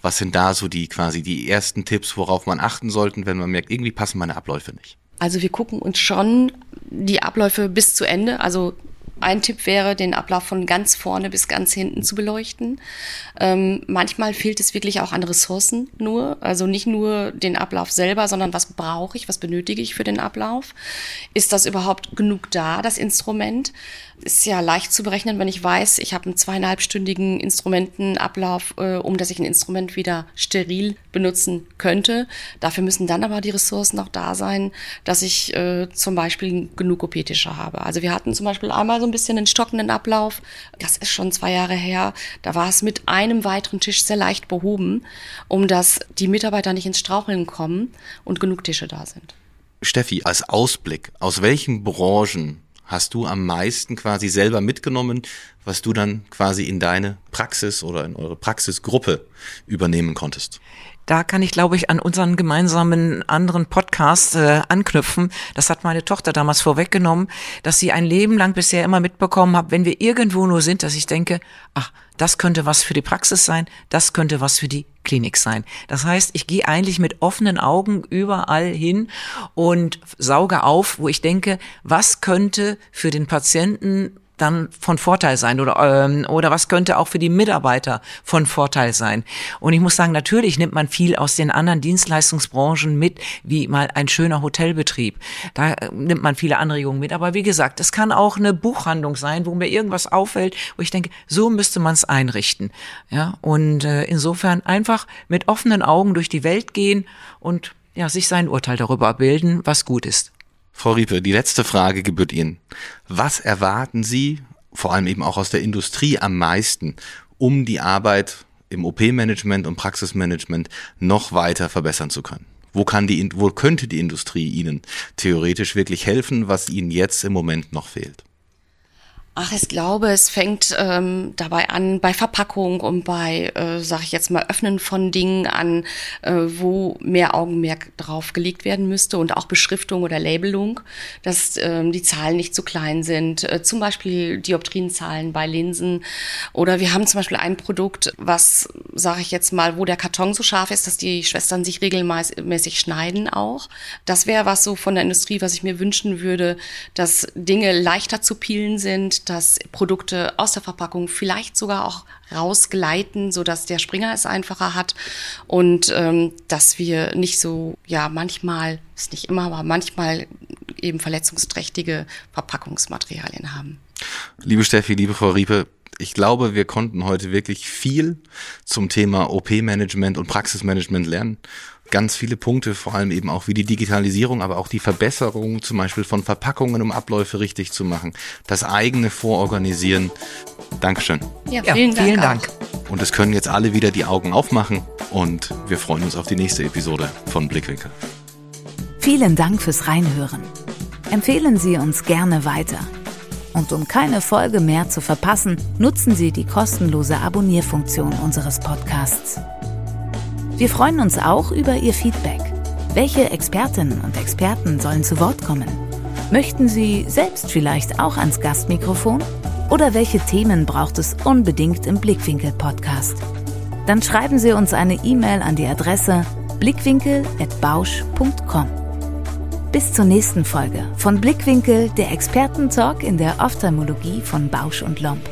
Was 0.00 0.18
sind 0.18 0.34
da 0.34 0.52
so 0.54 0.68
die 0.68 0.88
quasi 0.88 1.22
die 1.22 1.48
ersten 1.48 1.84
Tipps, 1.84 2.16
worauf 2.16 2.46
man 2.46 2.58
achten 2.58 2.90
sollte, 2.90 3.24
wenn 3.24 3.36
man 3.36 3.50
merkt, 3.50 3.70
irgendwie 3.70 3.92
passen 3.92 4.18
meine 4.18 4.36
Abläufe 4.36 4.74
nicht? 4.74 4.96
Also 5.18 5.40
wir 5.40 5.50
gucken 5.50 5.78
uns 5.78 5.98
schon 5.98 6.50
die 6.90 7.22
Abläufe 7.22 7.68
bis 7.68 7.94
zu 7.94 8.04
Ende. 8.04 8.40
Also 8.40 8.74
ein 9.22 9.40
Tipp 9.40 9.66
wäre, 9.66 9.94
den 9.94 10.14
Ablauf 10.14 10.42
von 10.42 10.66
ganz 10.66 10.96
vorne 10.96 11.30
bis 11.30 11.48
ganz 11.48 11.72
hinten 11.72 12.02
zu 12.02 12.14
beleuchten. 12.14 12.80
Ähm, 13.38 13.82
manchmal 13.86 14.34
fehlt 14.34 14.60
es 14.60 14.74
wirklich 14.74 15.00
auch 15.00 15.12
an 15.12 15.22
Ressourcen 15.22 15.88
nur, 15.98 16.38
also 16.40 16.66
nicht 16.66 16.86
nur 16.86 17.30
den 17.30 17.56
Ablauf 17.56 17.90
selber, 17.90 18.28
sondern 18.28 18.52
was 18.52 18.66
brauche 18.66 19.16
ich, 19.16 19.28
was 19.28 19.38
benötige 19.38 19.80
ich 19.80 19.94
für 19.94 20.04
den 20.04 20.18
Ablauf? 20.18 20.74
Ist 21.34 21.52
das 21.52 21.66
überhaupt 21.66 22.16
genug 22.16 22.50
da, 22.50 22.82
das 22.82 22.98
Instrument? 22.98 23.72
Ist 24.22 24.46
ja 24.46 24.60
leicht 24.60 24.92
zu 24.92 25.02
berechnen, 25.02 25.38
wenn 25.38 25.48
ich 25.48 25.62
weiß, 25.62 25.98
ich 25.98 26.14
habe 26.14 26.26
einen 26.26 26.36
zweieinhalbstündigen 26.36 27.40
Instrumentenablauf, 27.40 28.74
äh, 28.78 28.96
um 28.96 29.16
dass 29.16 29.30
ich 29.30 29.38
ein 29.38 29.44
Instrument 29.44 29.96
wieder 29.96 30.26
steril 30.34 30.96
benutzen 31.10 31.66
könnte. 31.78 32.26
Dafür 32.60 32.84
müssen 32.84 33.06
dann 33.06 33.24
aber 33.24 33.40
die 33.40 33.50
Ressourcen 33.50 33.98
auch 33.98 34.08
da 34.08 34.34
sein, 34.34 34.72
dass 35.04 35.22
ich 35.22 35.54
äh, 35.54 35.88
zum 35.92 36.14
Beispiel 36.14 36.68
genug 36.76 37.02
OP-Tische 37.02 37.56
habe. 37.56 37.84
Also 37.84 38.02
wir 38.02 38.14
hatten 38.14 38.34
zum 38.34 38.44
Beispiel 38.44 38.70
einmal 38.70 39.00
so 39.00 39.06
ein 39.06 39.12
bisschen 39.12 39.38
einen 39.38 39.46
stockenden 39.46 39.90
Ablauf. 39.90 40.40
Das 40.78 40.96
ist 40.96 41.10
schon 41.10 41.32
zwei 41.32 41.52
Jahre 41.52 41.74
her. 41.74 42.14
Da 42.42 42.54
war 42.54 42.68
es 42.68 42.82
mit 42.82 43.02
einem 43.06 43.44
weiteren 43.44 43.80
Tisch 43.80 44.02
sehr 44.04 44.16
leicht 44.16 44.48
behoben, 44.48 45.04
um 45.48 45.66
dass 45.66 46.00
die 46.18 46.28
Mitarbeiter 46.28 46.72
nicht 46.72 46.86
ins 46.86 46.98
Straucheln 46.98 47.46
kommen 47.46 47.92
und 48.24 48.40
genug 48.40 48.64
Tische 48.64 48.88
da 48.88 49.04
sind. 49.04 49.34
Steffi, 49.82 50.22
als 50.24 50.48
Ausblick, 50.48 51.10
aus 51.18 51.42
welchen 51.42 51.82
Branchen 51.82 52.61
hast 52.84 53.14
du 53.14 53.26
am 53.26 53.46
meisten 53.46 53.96
quasi 53.96 54.28
selber 54.28 54.60
mitgenommen, 54.60 55.22
was 55.64 55.82
du 55.82 55.92
dann 55.92 56.24
quasi 56.30 56.64
in 56.64 56.80
deine 56.80 57.18
Praxis 57.30 57.82
oder 57.82 58.04
in 58.04 58.16
eure 58.16 58.36
Praxisgruppe 58.36 59.26
übernehmen 59.66 60.14
konntest? 60.14 60.60
Da 61.06 61.24
kann 61.24 61.42
ich, 61.42 61.50
glaube 61.50 61.76
ich, 61.76 61.90
an 61.90 61.98
unseren 61.98 62.36
gemeinsamen 62.36 63.28
anderen 63.28 63.66
Podcast 63.66 64.36
äh, 64.36 64.62
anknüpfen. 64.68 65.32
Das 65.54 65.68
hat 65.68 65.84
meine 65.84 66.04
Tochter 66.04 66.32
damals 66.32 66.60
vorweggenommen, 66.60 67.28
dass 67.62 67.78
sie 67.78 67.92
ein 67.92 68.04
Leben 68.04 68.38
lang 68.38 68.52
bisher 68.52 68.84
immer 68.84 69.00
mitbekommen 69.00 69.56
hat, 69.56 69.70
wenn 69.70 69.84
wir 69.84 70.00
irgendwo 70.00 70.46
nur 70.46 70.62
sind, 70.62 70.82
dass 70.82 70.94
ich 70.94 71.06
denke, 71.06 71.40
ach, 71.74 71.92
das 72.16 72.38
könnte 72.38 72.66
was 72.66 72.82
für 72.82 72.94
die 72.94 73.02
Praxis 73.02 73.44
sein, 73.44 73.66
das 73.88 74.12
könnte 74.12 74.40
was 74.40 74.58
für 74.58 74.68
die 74.68 74.86
Klinik 75.02 75.36
sein. 75.36 75.64
Das 75.88 76.04
heißt, 76.04 76.30
ich 76.34 76.46
gehe 76.46 76.68
eigentlich 76.68 76.98
mit 76.98 77.20
offenen 77.20 77.58
Augen 77.58 78.04
überall 78.08 78.66
hin 78.66 79.08
und 79.54 79.98
sauge 80.18 80.62
auf, 80.62 80.98
wo 80.98 81.08
ich 81.08 81.20
denke, 81.20 81.58
was 81.82 82.20
könnte 82.20 82.78
für 82.92 83.10
den 83.10 83.26
Patienten 83.26 84.20
dann 84.42 84.68
von 84.78 84.98
Vorteil 84.98 85.36
sein 85.36 85.60
oder 85.60 85.76
ähm, 86.04 86.26
oder 86.28 86.50
was 86.50 86.68
könnte 86.68 86.98
auch 86.98 87.08
für 87.08 87.18
die 87.18 87.28
Mitarbeiter 87.28 88.02
von 88.24 88.44
Vorteil 88.44 88.92
sein. 88.92 89.24
Und 89.60 89.72
ich 89.72 89.80
muss 89.80 89.96
sagen, 89.96 90.12
natürlich 90.12 90.58
nimmt 90.58 90.74
man 90.74 90.88
viel 90.88 91.16
aus 91.16 91.36
den 91.36 91.50
anderen 91.50 91.80
Dienstleistungsbranchen 91.80 92.98
mit, 92.98 93.20
wie 93.44 93.68
mal 93.68 93.88
ein 93.94 94.08
schöner 94.08 94.42
Hotelbetrieb. 94.42 95.18
Da 95.54 95.72
äh, 95.72 95.88
nimmt 95.92 96.22
man 96.22 96.34
viele 96.34 96.58
Anregungen 96.58 97.00
mit. 97.00 97.12
Aber 97.12 97.34
wie 97.34 97.42
gesagt, 97.42 97.80
es 97.80 97.92
kann 97.92 98.12
auch 98.12 98.36
eine 98.36 98.52
Buchhandlung 98.52 99.16
sein, 99.16 99.46
wo 99.46 99.54
mir 99.54 99.68
irgendwas 99.68 100.06
auffällt, 100.06 100.56
wo 100.76 100.82
ich 100.82 100.90
denke, 100.90 101.10
so 101.26 101.48
müsste 101.48 101.80
man 101.80 101.94
es 101.94 102.04
einrichten. 102.04 102.70
Ja, 103.10 103.34
und 103.40 103.84
äh, 103.84 104.04
insofern 104.04 104.60
einfach 104.62 105.06
mit 105.28 105.48
offenen 105.48 105.82
Augen 105.82 106.14
durch 106.14 106.28
die 106.28 106.44
Welt 106.44 106.74
gehen 106.74 107.06
und 107.40 107.74
ja, 107.94 108.08
sich 108.08 108.28
sein 108.28 108.48
Urteil 108.48 108.76
darüber 108.76 109.14
bilden, 109.14 109.60
was 109.64 109.84
gut 109.84 110.06
ist. 110.06 110.32
Frau 110.72 110.92
Riepe, 110.92 111.22
die 111.22 111.32
letzte 111.32 111.64
Frage 111.64 112.02
gebührt 112.02 112.32
Ihnen. 112.32 112.58
Was 113.06 113.40
erwarten 113.40 114.02
Sie, 114.02 114.40
vor 114.72 114.92
allem 114.92 115.06
eben 115.06 115.22
auch 115.22 115.36
aus 115.36 115.50
der 115.50 115.62
Industrie, 115.62 116.18
am 116.18 116.36
meisten, 116.38 116.96
um 117.38 117.64
die 117.64 117.80
Arbeit 117.80 118.44
im 118.70 118.84
OP-Management 118.84 119.66
und 119.66 119.76
Praxismanagement 119.76 120.68
noch 120.98 121.32
weiter 121.32 121.68
verbessern 121.68 122.10
zu 122.10 122.22
können? 122.22 122.46
Wo 122.72 122.84
kann 122.84 123.06
die, 123.06 123.28
wo 123.34 123.50
könnte 123.50 123.86
die 123.86 124.00
Industrie 124.00 124.48
Ihnen 124.48 124.82
theoretisch 125.16 125.76
wirklich 125.76 126.06
helfen, 126.06 126.48
was 126.48 126.70
Ihnen 126.70 126.90
jetzt 126.90 127.22
im 127.22 127.32
Moment 127.32 127.72
noch 127.72 127.86
fehlt? 127.86 128.24
Ach, 129.34 129.50
ich 129.52 129.66
glaube, 129.66 130.10
es 130.10 130.28
fängt 130.28 130.76
ähm, 130.78 131.32
dabei 131.36 131.70
an 131.70 132.00
bei 132.00 132.12
Verpackung 132.12 132.80
und 132.80 133.04
bei, 133.04 133.50
äh, 133.54 133.80
sage 133.80 134.02
ich 134.02 134.12
jetzt 134.12 134.30
mal, 134.30 134.44
Öffnen 134.50 134.78
von 134.78 135.10
Dingen 135.10 135.46
an, 135.46 135.86
äh, 136.20 136.34
wo 136.34 136.98
mehr 137.00 137.34
Augenmerk 137.34 137.96
drauf 137.96 138.34
gelegt 138.34 138.66
werden 138.66 138.88
müsste 138.88 139.16
und 139.16 139.34
auch 139.34 139.46
Beschriftung 139.46 140.02
oder 140.02 140.18
Labelung, 140.18 140.80
dass 141.22 141.56
ähm, 141.56 141.92
die 141.92 142.02
Zahlen 142.02 142.36
nicht 142.36 142.54
zu 142.54 142.62
klein 142.62 143.04
sind. 143.04 143.50
Äh, 143.50 143.62
zum 143.62 143.80
Beispiel 143.80 144.36
Dioptrienzahlen 144.36 145.32
bei 145.32 145.46
Linsen. 145.46 146.04
Oder 146.52 146.78
wir 146.78 146.92
haben 146.92 147.06
zum 147.06 147.20
Beispiel 147.20 147.38
ein 147.38 147.56
Produkt, 147.56 148.12
was, 148.18 148.68
sage 148.92 149.22
ich 149.22 149.30
jetzt 149.30 149.50
mal, 149.50 149.78
wo 149.78 149.86
der 149.86 149.96
Karton 149.96 150.34
so 150.34 150.42
scharf 150.42 150.70
ist, 150.70 150.86
dass 150.86 150.98
die 150.98 151.24
Schwestern 151.24 151.64
sich 151.64 151.80
regelmäßig 151.80 152.78
schneiden 152.78 153.30
auch. 153.30 153.70
Das 154.04 154.26
wäre 154.26 154.44
was 154.44 154.62
so 154.62 154.76
von 154.76 154.94
der 154.94 155.04
Industrie, 155.04 155.40
was 155.40 155.54
ich 155.54 155.62
mir 155.62 155.78
wünschen 155.78 156.20
würde, 156.20 156.58
dass 156.92 157.26
Dinge 157.34 157.72
leichter 157.72 158.20
zu 158.20 158.34
peelen 158.34 158.76
sind 158.76 159.21
dass 159.28 159.58
Produkte 159.70 160.38
aus 160.38 160.52
der 160.52 160.62
Verpackung 160.62 161.08
vielleicht 161.08 161.56
sogar 161.56 161.84
auch 161.84 162.04
rausgleiten, 162.34 163.32
so 163.32 163.44
dass 163.44 163.66
der 163.66 163.78
Springer 163.78 164.12
es 164.14 164.26
einfacher 164.26 164.74
hat 164.74 164.94
und 165.46 165.92
ähm, 165.94 166.32
dass 166.48 166.78
wir 166.78 167.14
nicht 167.14 167.40
so, 167.40 167.76
ja, 167.86 168.08
manchmal, 168.08 168.80
ist 168.96 169.12
nicht 169.12 169.26
immer, 169.26 169.42
aber 169.42 169.62
manchmal 169.62 170.26
eben 170.80 171.00
verletzungsträchtige 171.00 172.06
Verpackungsmaterialien 172.32 173.54
haben. 173.54 173.78
Liebe 174.42 174.64
Steffi, 174.64 174.94
liebe 174.94 175.14
Frau 175.14 175.30
Riepe, 175.30 175.66
ich 175.98 176.14
glaube, 176.14 176.54
wir 176.54 176.64
konnten 176.64 177.04
heute 177.04 177.32
wirklich 177.32 177.68
viel 177.68 178.16
zum 178.64 178.88
Thema 178.88 179.30
OP-Management 179.30 180.18
und 180.18 180.26
Praxismanagement 180.26 181.06
lernen 181.06 181.38
ganz 181.92 182.16
viele 182.16 182.36
Punkte, 182.36 182.74
vor 182.74 182.94
allem 182.94 183.12
eben 183.12 183.30
auch 183.30 183.46
wie 183.46 183.54
die 183.54 183.64
Digitalisierung, 183.64 184.42
aber 184.42 184.56
auch 184.56 184.66
die 184.66 184.80
Verbesserung 184.80 185.62
zum 185.62 185.76
Beispiel 185.76 186.02
von 186.02 186.24
Verpackungen, 186.24 186.82
um 186.82 186.90
Abläufe 186.90 187.38
richtig 187.38 187.70
zu 187.70 187.84
machen, 187.84 188.14
das 188.48 188.64
eigene 188.64 189.10
Vororganisieren. 189.10 190.10
Dankeschön. 190.80 191.20
Ja, 191.48 191.62
vielen, 191.62 191.94
ja, 191.94 192.02
vielen 192.02 192.20
Dank. 192.20 192.48
Dank. 192.48 192.90
Und 192.90 193.00
es 193.00 193.12
können 193.12 193.32
jetzt 193.32 193.46
alle 193.46 193.74
wieder 193.74 193.92
die 193.92 194.04
Augen 194.04 194.32
aufmachen 194.32 194.82
und 195.10 195.54
wir 195.68 195.78
freuen 195.78 196.02
uns 196.02 196.16
auf 196.16 196.26
die 196.26 196.34
nächste 196.34 196.64
Episode 196.64 197.08
von 197.26 197.46
Blickwinkel. 197.46 197.90
Vielen 198.98 199.36
Dank 199.36 199.62
fürs 199.62 199.86
Reinhören. 199.86 200.42
Empfehlen 201.10 201.58
Sie 201.58 201.76
uns 201.76 202.04
gerne 202.04 202.44
weiter. 202.44 202.78
Und 203.52 203.70
um 203.72 203.86
keine 203.86 204.22
Folge 204.22 204.60
mehr 204.60 204.88
zu 204.88 205.02
verpassen, 205.02 205.56
nutzen 205.78 206.14
Sie 206.14 206.32
die 206.32 206.46
kostenlose 206.46 207.18
Abonnierfunktion 207.18 208.14
unseres 208.14 208.60
Podcasts. 208.60 209.38
Wir 210.56 210.68
freuen 210.68 211.00
uns 211.00 211.18
auch 211.18 211.50
über 211.50 211.76
Ihr 211.76 211.94
Feedback. 211.94 212.40
Welche 212.94 213.30
Expertinnen 213.30 214.00
und 214.02 214.16
Experten 214.16 214.78
sollen 214.80 215.02
zu 215.02 215.18
Wort 215.18 215.44
kommen? 215.44 215.66
Möchten 216.30 216.68
Sie 216.68 217.04
selbst 217.08 217.50
vielleicht 217.50 217.98
auch 217.98 218.16
ans 218.16 218.38
Gastmikrofon? 218.40 219.20
Oder 219.70 219.94
welche 219.94 220.20
Themen 220.20 220.66
braucht 220.66 220.98
es 220.98 221.16
unbedingt 221.24 221.86
im 221.86 221.98
Blickwinkel-Podcast? 221.98 223.16
Dann 223.86 224.02
schreiben 224.02 224.38
Sie 224.38 224.52
uns 224.52 224.74
eine 224.74 225.02
E-Mail 225.02 225.42
an 225.42 225.56
die 225.56 225.66
Adresse 225.66 226.24
blickwinkel.bausch.com. 226.60 228.68
Bis 229.72 229.92
zur 229.94 230.04
nächsten 230.04 230.44
Folge 230.44 230.84
von 230.96 231.20
Blickwinkel, 231.20 231.88
der 231.96 232.12
Expertentalk 232.12 233.02
in 233.02 233.16
der 233.16 233.40
Ophthalmologie 233.40 234.20
von 234.20 234.48
Bausch 234.48 234.82
und 234.82 235.00
Lomb. 235.00 235.22